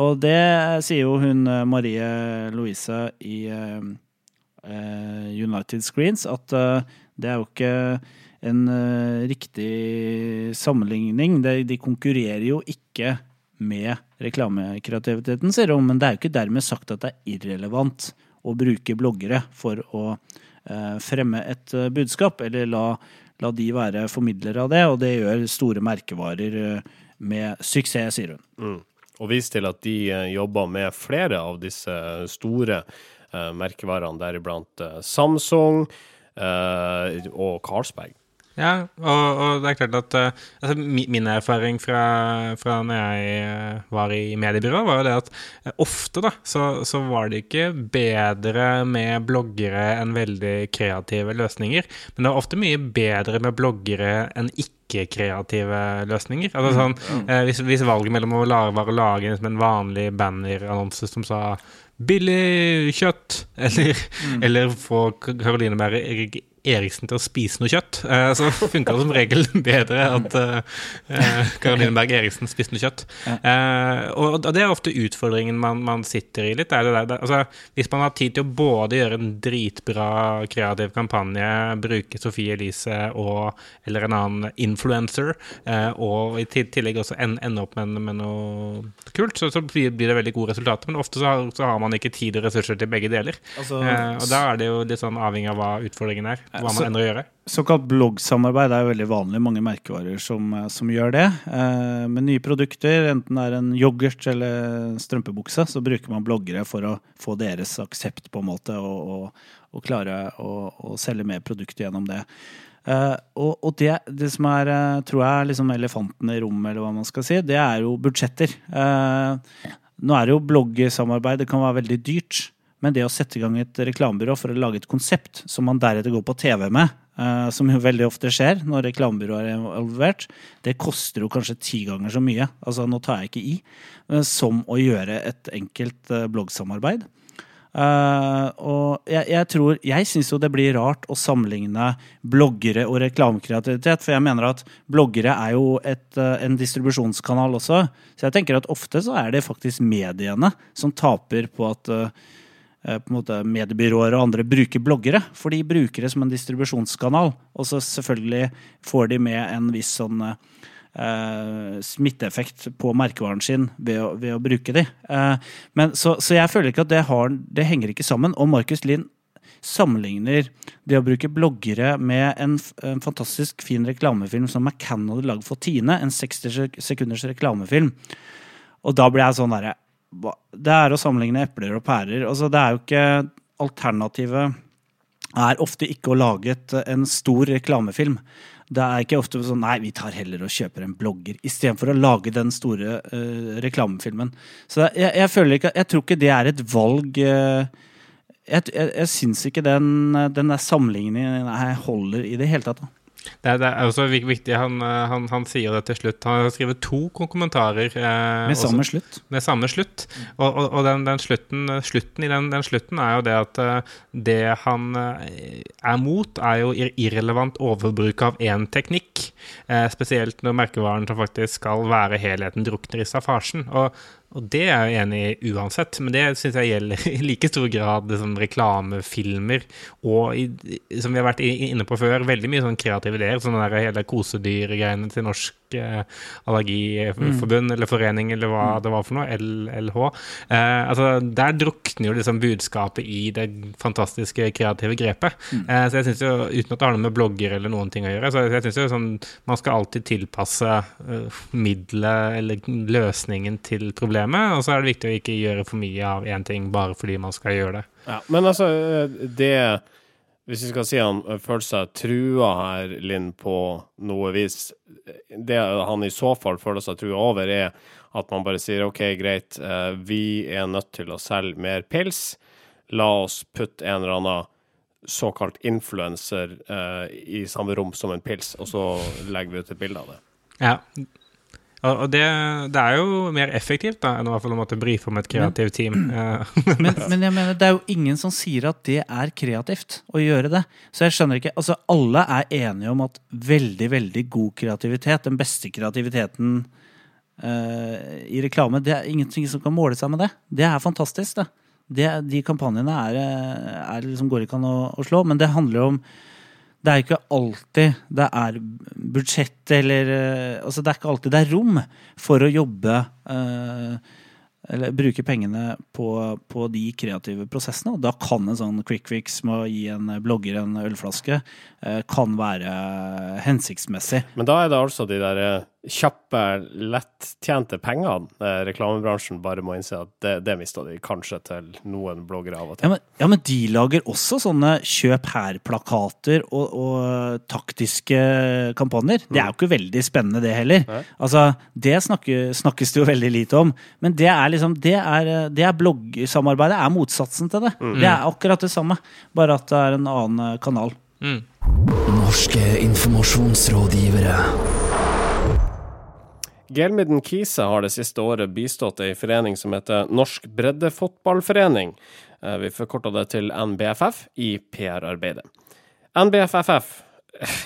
Og 0.00 0.16
det 0.22 0.82
sier 0.86 1.04
jo 1.04 1.18
hun 1.20 1.44
eh, 1.50 1.64
Marie 1.68 2.08
Louise 2.54 3.04
i 3.20 3.44
uh, 3.52 3.82
United 4.62 5.82
Screens, 5.84 6.24
at 6.30 6.46
det 6.52 7.28
er 7.28 7.40
jo 7.40 7.48
ikke 7.48 7.72
en 8.46 8.60
riktig 9.26 10.52
sammenligning. 10.54 11.40
De, 11.42 11.78
konkurrerer 11.82 12.44
jo 12.46 12.60
ikke 12.62 13.16
med 13.58 13.98
reklamekreativiteten, 14.22 15.50
sier 15.54 15.74
hun, 15.74 15.88
men 15.88 15.98
det 15.98 16.06
er 16.06 16.14
jo 16.14 16.20
ikke 16.20 16.36
dermed 16.38 16.62
sagt 16.62 16.94
at 16.94 17.02
det 17.02 17.10
er 17.10 17.34
irrelevant 17.34 18.12
å 18.46 18.54
bruke 18.54 18.94
bloggere 18.98 19.42
for 19.50 19.82
å 19.90 20.14
fremme 21.02 21.42
et 21.42 21.74
budskap, 21.90 22.46
eller 22.46 22.70
la, 22.70 22.84
la 23.42 23.50
de 23.58 23.68
være 23.74 24.06
formidlere 24.10 24.62
av 24.62 24.70
det, 24.70 24.84
og 24.86 25.00
det 25.02 25.12
gjør 25.16 25.44
store 25.50 25.82
merkevarer 25.82 26.56
med 27.18 27.66
suksess, 27.66 28.14
sier 28.20 28.36
hun. 28.36 28.46
Mm 28.62 28.80
og 29.20 29.30
vise 29.32 29.52
til 29.54 29.68
at 29.68 29.82
de 29.84 29.96
eh, 30.10 30.30
jobber 30.34 30.70
med 30.70 30.96
flere 30.96 31.42
av 31.42 31.60
disse 31.62 31.92
store 32.32 32.82
uh, 32.86 33.52
merkevarene, 33.56 34.20
deriblant 34.20 34.88
Samsung 35.04 35.84
og 36.32 37.58
Carlsberg. 37.60 38.14
Ja, 38.58 38.72
og, 39.00 39.38
og, 39.40 39.62
det 39.62 39.70
er 39.70 39.76
klart 39.78 39.94
at 39.96 40.16
altså, 40.60 40.74
Min 40.76 41.28
erfaring 41.30 41.78
fra, 41.80 42.02
fra 42.60 42.78
når 42.84 42.98
jeg 43.00 43.78
var 43.96 44.12
i 44.12 44.36
mediebyrå, 44.40 44.82
var 44.84 45.00
jo 45.00 45.06
det 45.06 45.14
at 45.22 45.30
ofte 45.80 46.24
da, 46.24 46.34
så, 46.44 46.66
så, 46.88 47.00
var 47.08 47.32
det 47.32 47.46
ikke 47.46 47.70
bedre 47.94 48.84
med 48.88 49.24
bloggere 49.28 49.86
enn 50.02 50.12
veldig 50.16 50.56
kreative 50.74 51.36
løsninger. 51.38 51.88
Men 52.12 52.26
det 52.26 52.34
var 52.34 52.42
ofte 52.42 52.60
mye 52.60 52.80
bedre 53.00 53.40
med 53.44 53.56
bloggere 53.56 54.12
enn 54.36 54.52
ikke-kreative 54.92 55.82
løsninger. 56.10 56.52
Altså 56.58 56.88
mm, 56.92 57.24
eh, 57.26 57.42
hvis, 57.48 57.62
hvis, 57.66 57.84
valget 57.88 58.14
mellom 58.14 58.36
å 58.40 58.44
lage, 58.48 58.74
var 58.76 58.90
å 58.90 58.96
lage 58.96 59.34
en 59.34 59.60
vanlig 59.60 60.10
bannerannonse 60.18 61.08
som 61.10 61.26
sa 61.26 61.56
'billig 62.02 62.92
kjøtt', 62.96 63.44
eller, 63.66 64.06
mm. 64.28 64.40
eller 64.48 64.72
få 64.76 65.04
Karoline 65.20 65.78
Berre 65.80 66.02
Eriksen 66.62 67.10
til 67.10 67.18
å 67.18 67.22
spise 67.22 67.58
noe 67.58 67.70
kjøtt, 67.70 68.04
eh, 68.06 68.28
så 68.38 68.46
funka 68.54 68.92
det 68.94 69.02
som 69.02 69.12
regel 69.14 69.46
bedre 69.66 70.04
at 70.14 70.34
Karoline 71.62 71.88
eh, 71.88 71.96
Berg 71.96 72.12
Eriksen 72.14 72.50
spiste 72.50 72.76
noe 72.76 72.82
kjøtt. 72.84 73.02
Eh, 73.26 74.02
og 74.14 74.46
det 74.46 74.62
er 74.62 74.70
ofte 74.70 74.92
utfordringen 74.94 75.58
man, 75.58 75.80
man 75.82 76.04
sitter 76.06 76.46
i 76.46 76.54
litt. 76.54 76.70
Det 76.70 76.92
det 77.10 77.16
altså, 77.18 77.40
hvis 77.74 77.90
man 77.90 78.04
har 78.04 78.14
tid 78.14 78.36
til 78.36 78.46
å 78.46 78.52
både 78.62 79.00
gjøre 79.00 79.18
en 79.18 79.32
dritbra 79.42 80.06
kreativ 80.52 80.92
kampanje, 80.94 81.48
bruke 81.82 82.22
Sofie 82.22 82.54
Elise 82.54 83.00
og, 83.18 83.58
eller 83.90 84.06
en 84.06 84.16
annen 84.20 84.54
influencer, 84.54 85.34
og 85.98 86.38
i 86.38 86.46
tillegg 86.46 87.00
også 87.02 87.18
ende 87.18 87.64
opp 87.64 87.74
med, 87.80 87.98
med 88.06 88.20
noe 88.20 89.10
kult, 89.16 89.34
så, 89.40 89.50
så, 89.50 89.64
blir 89.66 89.90
det 89.90 90.14
veldig 90.14 90.36
gode 90.36 90.54
resultater. 90.54 90.92
Men 90.92 91.02
ofte 91.02 91.18
så 91.18 91.26
har, 91.26 91.44
så 91.56 91.66
har 91.72 91.82
man 91.82 91.98
ikke 91.98 92.12
tid 92.14 92.38
og 92.38 92.46
ressurser 92.46 92.78
til 92.78 92.90
begge 92.92 93.10
deler. 93.10 93.38
Altså, 93.58 93.82
og 93.82 94.30
da 94.30 94.44
er 94.52 94.62
det 94.62 94.70
jo 94.70 94.80
litt 94.86 95.02
sånn 95.02 95.18
avhengig 95.18 95.50
av 95.50 95.58
hva 95.58 95.74
utfordringen 95.82 96.30
er 96.36 96.46
hva 96.52 96.72
man 96.72 96.88
ender 96.88 97.02
å 97.02 97.06
gjøre? 97.06 97.24
Såkalt 97.52 97.86
bloggsamarbeid 97.90 98.74
er 98.76 98.88
veldig 98.90 99.06
vanlig. 99.10 99.40
Mange 99.42 99.62
merkevarer 99.64 100.20
som, 100.22 100.52
eh, 100.54 100.68
som 100.68 100.90
gjør 100.92 101.14
det. 101.16 101.26
Eh, 101.48 102.06
med 102.12 102.26
nye 102.28 102.42
produkter, 102.44 103.08
enten 103.12 103.38
det 103.38 103.46
er 103.46 103.56
en 103.58 103.72
yoghurt 103.74 104.26
eller 104.30 104.98
strømpebukse, 105.02 105.66
så 105.66 105.82
bruker 105.82 106.12
man 106.12 106.26
bloggere 106.26 106.66
for 106.68 106.82
å 106.82 106.98
få 107.18 107.38
deres 107.40 107.78
aksept 107.82 108.30
på 108.30 108.42
en 108.42 108.50
måte, 108.52 108.76
og, 108.76 109.08
og, 109.14 109.48
og 109.72 109.86
klare 109.86 110.26
å, 110.38 110.52
og 110.92 111.00
selge 111.00 111.26
mer 111.26 111.40
produkter 111.40 111.88
gjennom 111.88 112.06
det. 112.06 112.22
Eh, 112.82 113.16
og, 113.38 113.52
og 113.62 113.76
det, 113.78 113.94
det, 114.10 114.30
som 114.34 114.48
er, 114.50 114.70
uh, 114.70 115.02
tror 115.06 115.22
jeg, 115.22 115.50
liksom 115.52 115.70
elefanten 115.70 116.32
i 116.34 116.40
rommet, 116.42 116.72
eller 116.72 116.82
hva 116.84 116.94
man 116.96 117.06
skal 117.06 117.26
si, 117.26 117.38
det 117.46 117.58
er 117.60 117.84
jo 117.84 117.94
budsjetter. 118.02 118.56
Eh, 118.74 119.68
nå 120.02 120.16
er 120.18 120.26
det 120.26 120.34
jo 120.34 120.42
bloggsamarbeid, 120.50 121.42
det 121.42 121.48
kan 121.50 121.62
være 121.62 121.78
veldig 121.82 122.00
dyrt. 122.02 122.48
Men 122.82 122.94
det 122.96 123.04
å 123.06 123.12
sette 123.12 123.38
i 123.38 123.42
gang 123.42 123.56
et 123.60 123.78
reklamebyrå 123.86 124.34
for 124.38 124.50
å 124.50 124.58
lage 124.58 124.82
et 124.82 124.90
konsept 124.90 125.44
som 125.50 125.68
man 125.68 125.80
deretter 125.82 126.12
går 126.12 126.24
på 126.26 126.36
TV 126.42 126.66
med, 126.74 126.90
uh, 127.20 127.46
som 127.54 127.70
jo 127.70 127.78
veldig 127.82 128.08
ofte 128.08 128.32
skjer 128.34 128.64
når 128.66 128.88
reklamebyrå 128.88 129.38
er 129.38 129.54
involvert, 129.54 130.26
det 130.66 130.78
koster 130.82 131.22
jo 131.22 131.30
kanskje 131.32 131.60
ti 131.62 131.84
ganger 131.86 132.12
så 132.12 132.22
mye, 132.24 132.50
altså 132.66 132.88
nå 132.90 132.98
tar 133.04 133.22
jeg 133.22 133.32
ikke 133.32 133.48
i, 133.54 133.56
uh, 134.10 134.22
som 134.26 134.64
å 134.66 134.80
gjøre 134.82 135.22
et 135.30 135.52
enkelt 135.62 136.14
uh, 136.14 136.26
bloggsamarbeid. 136.32 137.06
og 137.72 139.08
jeg, 139.08 139.24
jeg 139.32 139.46
tror 139.48 139.78
Jeg 139.80 140.04
syns 140.04 140.28
jo 140.28 140.38
det 140.38 140.50
blir 140.52 140.74
rart 140.76 141.06
å 141.08 141.16
sammenligne 141.16 141.86
bloggere 142.20 142.84
og 142.84 142.98
reklamekreativitet, 143.00 144.02
for 144.04 144.12
jeg 144.12 144.24
mener 144.26 144.50
at 144.50 144.60
bloggere 144.84 145.32
er 145.32 145.54
jo 145.54 145.78
et, 145.80 146.18
en 146.18 146.58
distribusjonskanal 146.60 147.56
også. 147.56 147.80
Så 148.12 148.28
jeg 148.28 148.36
tenker 148.36 148.58
at 148.58 148.68
ofte 148.68 149.00
så 149.00 149.16
er 149.22 149.32
det 149.32 149.46
faktisk 149.46 149.80
mediene 149.80 150.52
som 150.76 150.92
taper 150.92 151.48
på 151.48 151.70
at 151.70 151.88
Eh, 151.88 152.38
på 152.82 153.12
en 153.12 153.14
måte 153.14 153.36
mediebyråer 153.46 154.16
og 154.16 154.24
andre 154.26 154.44
bruker 154.46 154.82
bloggere. 154.82 155.22
For 155.38 155.54
de 155.54 155.62
bruker 155.66 156.02
det 156.02 156.12
som 156.14 156.24
en 156.24 156.32
distribusjonskanal. 156.32 157.32
Og 157.54 157.68
så 157.68 157.78
selvfølgelig 157.84 158.50
får 158.86 159.12
de 159.12 159.20
med 159.22 159.40
en 159.44 159.70
viss 159.74 159.92
sånn 160.00 160.24
eh, 160.26 161.80
smitteeffekt 161.84 162.68
på 162.78 162.92
merkevaren 162.98 163.42
sin 163.44 163.70
ved 163.78 164.02
å, 164.02 164.12
ved 164.18 164.36
å 164.36 164.42
bruke 164.42 164.74
de. 164.76 164.86
Eh, 165.08 165.50
men, 165.78 165.96
så, 165.98 166.16
så, 166.20 166.36
jeg 166.36 166.52
føler 166.52 166.72
ikke 166.72 166.86
at 166.86 166.92
det, 166.92 167.04
har, 167.08 167.32
det 167.32 167.68
henger 167.68 167.92
ikke 167.92 168.06
sammen. 168.06 168.36
Og 168.36 168.50
Markus 168.52 168.84
Lind 168.88 169.08
sammenligner 169.62 170.48
det 170.88 170.98
å 170.98 171.04
bruke 171.06 171.30
bloggere 171.30 171.94
med 172.02 172.32
en, 172.42 172.56
en 172.82 173.02
fantastisk 173.02 173.62
fin 173.62 173.86
reklamefilm 173.86 174.48
som 174.50 174.66
McCann 174.66 175.06
hadde 175.10 175.28
lagd 175.28 175.46
for 175.46 175.60
Tine, 175.62 176.00
en 176.02 176.10
60 176.10 176.82
sekunders 176.82 177.22
reklamefilm. 177.30 177.92
Og 178.82 178.96
da 178.98 179.06
blir 179.12 179.22
jeg 179.22 179.38
sånn 179.38 179.54
derre 179.54 179.76
det 180.12 180.74
er 180.76 180.92
å 180.92 181.00
sammenligne 181.00 181.46
epler 181.46 181.76
og 181.78 181.84
pærer. 181.86 182.26
Altså, 182.28 182.50
det 182.52 182.60
er 182.60 182.74
jo 182.74 182.82
ikke 182.82 183.06
Alternativet 183.62 184.56
er 185.38 185.60
ofte 185.62 185.86
ikke 185.88 186.12
å 186.12 186.18
lage 186.18 186.56
en 186.82 187.04
stor 187.08 187.46
reklamefilm. 187.48 188.16
Det 188.72 188.82
er 188.82 189.04
ikke 189.04 189.20
ofte 189.20 189.40
sånn 189.44 189.62
nei, 189.64 189.76
vi 189.82 189.92
tar 189.94 190.14
heller 190.16 190.44
og 190.44 190.52
kjøper 190.52 190.86
en 190.86 190.96
blogger 190.98 191.38
istedenfor 191.44 191.92
å 191.92 191.96
lage 191.98 192.32
den 192.34 192.52
store 192.54 192.98
uh, 193.04 193.60
reklamefilmen. 193.64 194.32
Så 194.70 194.86
jeg, 194.88 195.10
jeg, 195.20 195.30
føler 195.32 195.58
ikke 195.58 195.72
Jeg 195.76 195.88
tror 195.90 196.04
ikke 196.04 196.20
det 196.20 196.30
er 196.32 196.50
et 196.50 196.62
valg 196.72 197.20
uh, 197.20 197.62
Jeg, 198.48 198.72
jeg, 198.72 198.88
jeg 198.88 199.10
syns 199.12 199.44
ikke 199.48 199.64
den, 199.66 200.16
den 200.34 200.52
der 200.52 200.62
sammenligningen 200.62 201.52
holder 201.84 202.26
i 202.26 202.34
det 202.40 202.48
hele 202.50 202.66
tatt. 202.66 202.82
Da. 202.82 202.90
Det 203.42 203.56
det 203.62 203.68
er, 203.68 203.86
også 203.86 204.06
viktig. 204.10 204.54
Han, 204.58 204.80
eh, 204.82 205.06
han, 205.10 205.26
han, 205.30 205.46
sier 205.48 205.74
det 205.76 205.84
til 205.88 205.98
slutt. 205.98 206.26
Han 206.28 206.46
har 206.46 206.54
skrevet 206.54 206.80
to 206.84 207.02
kommentarer. 207.14 207.90
Eh, 207.90 208.48
med 208.50 208.58
samme 208.58 208.84
også. 208.84 209.22
Med 209.32 209.44
samme 209.44 209.70
slutt. 209.70 210.06
Og, 210.36 210.48
og, 210.48 210.66
og 210.70 210.86
den, 210.86 211.06
den, 211.08 211.22
slutten, 211.22 211.70
slutten 211.86 212.26
i 212.26 212.30
den, 212.32 212.50
den, 212.52 212.66
slutten 212.66 213.02
er 213.02 213.16
jo 213.16 213.26
det 213.26 213.36
at 213.38 213.62
uh, 213.62 213.98
det 214.12 214.40
han 214.64 214.90
uh, 214.96 215.22
er 215.82 216.00
mot, 216.02 216.40
er 216.42 216.62
jo 216.62 216.72
irrelevant 216.74 217.58
overbruk 217.62 218.26
av 218.26 218.42
én 218.42 218.66
teknikk. 218.72 219.28
Eh, 219.66 219.86
spesielt 219.92 220.42
når 220.44 220.56
merkevaren 220.58 221.06
faktisk 221.06 221.60
skal 221.60 221.86
være 221.90 222.20
helheten 222.22 222.66
drukner 222.66 223.02
i 223.02 223.08
staffasjen. 223.08 223.66
Og 223.70 223.94
og 224.32 224.48
det 224.52 224.64
er 224.72 224.88
jeg 224.88 225.02
enig 225.02 225.20
i 225.42 225.52
uansett, 225.52 225.98
men 226.00 226.14
det 226.14 226.24
syns 226.40 226.56
jeg 226.56 226.70
gjelder 226.70 227.06
i 227.12 227.18
like 227.24 227.50
stor 227.50 227.68
grad 227.72 228.08
liksom, 228.12 228.34
reklamefilmer 228.40 229.66
og, 230.08 230.36
i, 230.38 230.78
som 231.02 231.12
vi 231.12 231.20
har 231.20 231.28
vært 231.28 231.42
inne 231.44 231.86
på 231.88 231.98
før, 232.00 232.24
veldig 232.28 232.52
mye 232.52 232.64
sånn 232.64 232.78
kreative 232.80 233.20
ideer. 233.20 233.42
Sånn 233.42 233.58
der 233.60 233.76
hele 233.76 234.06
kosedyrgreiene 234.08 235.12
til 235.12 235.28
Norsk 235.28 235.58
eh, 235.78 236.02
Allergiforbund 236.50 237.70
mm. 237.70 237.74
eller 237.76 237.90
forening 237.90 238.32
eller 238.34 238.52
hva 238.52 238.66
mm. 238.72 238.82
det 238.84 238.94
var 238.94 239.06
for 239.08 239.18
noe, 239.18 239.38
LLH. 239.38 239.98
Eh, 240.48 240.82
altså, 240.92 241.10
der 241.42 241.58
drukner 241.58 242.10
jo 242.10 242.16
liksom 242.18 242.40
budskapet 242.42 243.06
i 243.06 243.24
det 243.34 243.48
fantastiske 243.82 244.50
kreative 244.56 244.98
grepet. 244.98 245.38
Mm. 245.52 245.64
Eh, 245.66 245.86
så 245.88 246.00
jeg 246.00 246.10
synes 246.10 246.24
jo, 246.24 246.32
uten 246.52 246.76
at 246.76 246.78
det 246.78 246.88
har 246.88 246.96
noe 246.96 247.06
med 247.08 247.16
blogger 247.16 247.58
eller 247.58 247.72
noen 247.72 247.92
ting 247.92 248.08
å 248.08 248.14
gjøre, 248.14 248.32
så 248.32 248.46
jeg 248.46 248.66
synes 248.68 248.80
jo 248.84 248.88
sånn 248.92 249.10
man 249.48 249.58
skal 249.58 249.80
alltid 249.80 250.04
tilpasse 250.06 250.68
uh, 250.82 251.40
middelet 251.56 252.38
eller 252.38 252.72
løsningen 252.92 253.58
til 253.64 253.90
problemet 253.96 254.12
problemet, 254.12 254.56
og 254.56 254.64
så 254.64 254.74
er 254.74 254.82
det 254.82 254.92
viktig 254.92 255.08
å 255.08 255.16
ikke 255.18 255.38
gjøre 255.38 255.64
for 255.66 255.80
mye 255.80 256.04
av 256.06 256.26
én 256.26 256.44
ting 256.44 256.70
bare 256.72 256.96
fordi 256.98 257.18
man 257.18 257.32
skal 257.32 257.56
gjøre 257.56 257.80
det. 257.80 257.84
Ja, 258.06 258.20
men 258.28 258.46
altså, 258.46 258.66
det 259.08 259.54
Hvis 260.50 260.64
vi 260.64 260.70
skal 260.72 260.86
si 260.88 260.98
han 260.98 261.20
føler 261.38 261.62
seg 261.64 261.92
trua 261.94 262.48
her, 262.58 262.94
Linn, 263.04 263.30
på 263.38 263.54
noe 264.02 264.30
vis 264.34 264.72
Det 265.30 265.58
han 265.58 266.02
i 266.02 266.10
så 266.10 266.32
fall 266.34 266.58
føler 266.58 266.82
seg 266.82 266.98
trua 266.98 267.20
over, 267.30 267.46
er 267.46 267.70
at 268.12 268.32
man 268.34 268.42
bare 268.44 268.60
sier 268.60 268.82
OK, 268.84 269.00
greit, 269.20 269.56
eh, 269.62 269.92
vi 269.96 270.44
er 270.50 270.66
nødt 270.68 270.90
til 270.92 271.14
å 271.14 271.20
selge 271.22 271.62
mer 271.62 271.86
pils. 271.88 272.34
La 272.92 273.06
oss 273.22 273.38
putte 273.54 273.86
en 273.86 274.02
eller 274.02 274.18
annen 274.18 274.50
såkalt 275.08 275.56
influenser 275.66 276.58
uh, 276.70 277.06
i 277.10 277.46
samme 277.48 277.74
rom 277.74 277.90
som 277.96 278.12
en 278.14 278.20
pils, 278.22 278.52
og 278.60 278.68
så 278.70 278.82
legger 279.32 279.54
vi 279.54 279.62
ut 279.62 279.72
et 279.74 279.80
bilde 279.80 280.02
av 280.02 280.12
det. 280.12 280.18
Ja, 280.60 280.76
og 281.82 282.04
det, 282.12 282.22
det, 282.70 282.78
er 282.78 283.00
jo 283.00 283.30
mer 283.34 283.50
effektivt 283.58 283.98
da, 284.04 284.12
enn 284.20 284.28
å 284.30 284.38
måtte 284.54 284.78
brife 284.78 285.10
om 285.10 285.18
et 285.18 285.26
kreativt 285.30 285.74
team. 285.74 285.96
men, 286.78 286.92
men, 287.10 287.24
jeg 287.26 287.34
mener, 287.34 287.56
det 287.58 287.66
er 287.66 287.74
jo 287.74 287.80
ingen 287.90 288.18
som 288.20 288.30
sier 288.34 288.68
at 288.70 288.84
det 288.86 289.00
er 289.02 289.32
kreativt 289.34 289.98
å 290.14 290.22
gjøre 290.22 290.52
det. 290.52 290.62
Så 290.94 291.08
jeg 291.08 291.16
skjønner 291.16 291.40
ikke, 291.40 291.54
altså 291.58 291.74
Alle 291.90 292.22
er 292.38 292.54
enige 292.68 292.92
om 292.94 293.02
at 293.08 293.18
veldig, 293.34 293.90
veldig 293.96 294.24
god 294.30 294.54
kreativitet, 294.62 295.26
den 295.26 295.40
beste 295.40 295.72
kreativiteten 295.74 296.60
uh, 297.42 297.98
i 298.30 298.44
reklame, 298.46 298.82
det 298.84 298.94
er 299.00 299.10
ingenting 299.10 299.50
som 299.50 299.64
kan 299.64 299.74
måle 299.74 299.98
seg 299.98 300.14
med 300.14 300.22
det. 300.22 300.30
Det 300.62 300.68
er 300.68 300.84
fantastisk, 300.86 301.40
det. 301.40 301.48
det 301.90 302.12
de 302.30 302.44
kampanjene 302.46 303.00
er, 303.08 303.18
eh, 303.24 303.80
er 303.96 304.06
liksom, 304.06 304.30
går 304.30 304.46
ikke 304.46 304.60
an 304.60 304.70
å, 304.70 304.76
å 304.94 305.06
slå, 305.10 305.26
men 305.26 305.42
det 305.42 305.50
handler 305.50 305.88
om 305.88 306.04
det 306.82 306.92
er 306.92 307.04
ikke 307.04 307.20
alltid 307.30 308.00
det 308.10 308.26
er 308.34 308.58
budsjett 309.14 309.74
eller 309.78 310.10
eh, 310.16 310.56
Altså, 310.62 310.82
det 310.82 310.90
er 310.90 310.98
ikke 310.98 311.12
alltid 311.12 311.34
det 311.34 311.44
er 311.44 311.54
rom 311.54 311.78
for 312.20 312.42
å 312.42 312.50
jobbe 312.50 312.96
eh, 313.30 314.18
eller 314.70 314.94
bruke 314.94 315.24
pengene 315.26 315.76
på, 315.94 316.08
på, 316.48 316.66
de 316.70 316.84
kreative 316.94 317.48
prosessene. 317.50 317.96
Og 317.96 318.02
da 318.04 318.12
kan 318.14 318.46
en 318.46 318.58
sånn 318.58 318.78
quick 318.86 319.10
fix 319.10 319.40
med 319.46 319.64
å 319.64 319.66
gi 319.66 319.88
en 319.90 320.12
blogger 320.22 320.60
en 320.60 320.78
ølflaske 320.84 321.40
eh, 321.40 322.00
kan 322.10 322.36
være 322.38 322.72
hensiktsmessig. 323.42 324.22
Men 324.38 324.48
da 324.48 324.60
er 324.62 324.70
det 324.72 324.78
altså 324.78 325.06
de 325.10 325.18
der 325.22 325.42
eh, 325.42 325.68
kjappe, 325.82 326.40
lettjente 326.92 327.74
pengene 327.82 328.28
eh, 328.38 328.60
reklamebransjen 328.68 329.40
bare 329.42 329.64
må 329.66 329.74
innse 329.74 329.96
at 329.98 330.10
det, 330.22 330.34
det 330.46 330.54
mister 330.60 330.86
de 330.86 330.94
kanskje 331.02 331.40
til 331.48 331.72
noen 331.90 332.20
bloggere 332.28 332.60
av 332.60 332.70
og 332.70 332.78
til. 332.78 332.86
Ja 332.86 332.92
men, 332.92 333.02
ja, 333.18 333.28
men 333.32 333.42
de 333.48 333.56
lager 333.74 334.06
også 334.10 334.38
sånne 334.44 334.76
kjøp 334.86 335.26
her-plakater 335.32 336.44
og, 336.50 336.66
og, 336.70 337.40
taktiske 337.50 338.20
kampanjer. 338.78 339.24
Det 339.26 339.40
er 339.40 339.50
jo 339.50 339.56
ikke 339.56 339.72
veldig 339.72 340.02
spennende, 340.06 340.42
det 340.44 340.54
heller. 340.54 340.84
Nei. 340.88 341.02
Altså, 341.22 341.44
Det 341.74 341.96
snakker, 342.04 342.52
snakkes 342.56 342.94
det 342.94 343.02
jo 343.02 343.08
veldig 343.08 343.32
lite 343.34 343.58
om. 343.58 343.72
Men 344.04 344.14
det 344.18 344.28
er 344.30 344.52
liksom 344.52 344.76
Det 344.82 344.94
er, 344.98 345.32
det 345.50 345.66
er 345.66 345.78
bloggsamarbeidet 345.78 346.78
er 346.78 346.94
motsatsen 346.94 347.50
til 347.50 347.66
det. 347.66 347.74
Mm. 347.80 347.96
Det 347.98 348.08
er 348.08 348.28
akkurat 348.28 348.62
det 348.62 348.70
samme, 348.72 348.98
bare 349.34 349.58
at 349.58 349.66
det 349.72 349.80
er 349.80 349.98
en 349.98 350.12
annen 350.12 350.62
kanal. 350.62 350.94
Mm. 351.22 351.42
Norske 352.22 352.62
informasjonsrådgivere. 352.82 354.38
Gelmiden 356.74 357.20
Kise 357.20 357.62
har 357.62 357.82
det 357.82 357.90
siste 357.92 358.22
året 358.24 358.52
bistått 358.56 359.00
ei 359.04 359.12
forening 359.18 359.56
som 359.60 359.74
heter 359.76 360.06
Norsk 360.08 360.46
breddefotballforening. 360.56 361.92
Eh, 362.42 362.56
vi 362.62 362.70
forkorta 362.72 363.12
det 363.12 363.26
til 363.34 363.52
NBFF 363.52 364.26
i 364.40 364.54
PR-arbeidet. 364.72 365.44
NBFFF 366.16 366.92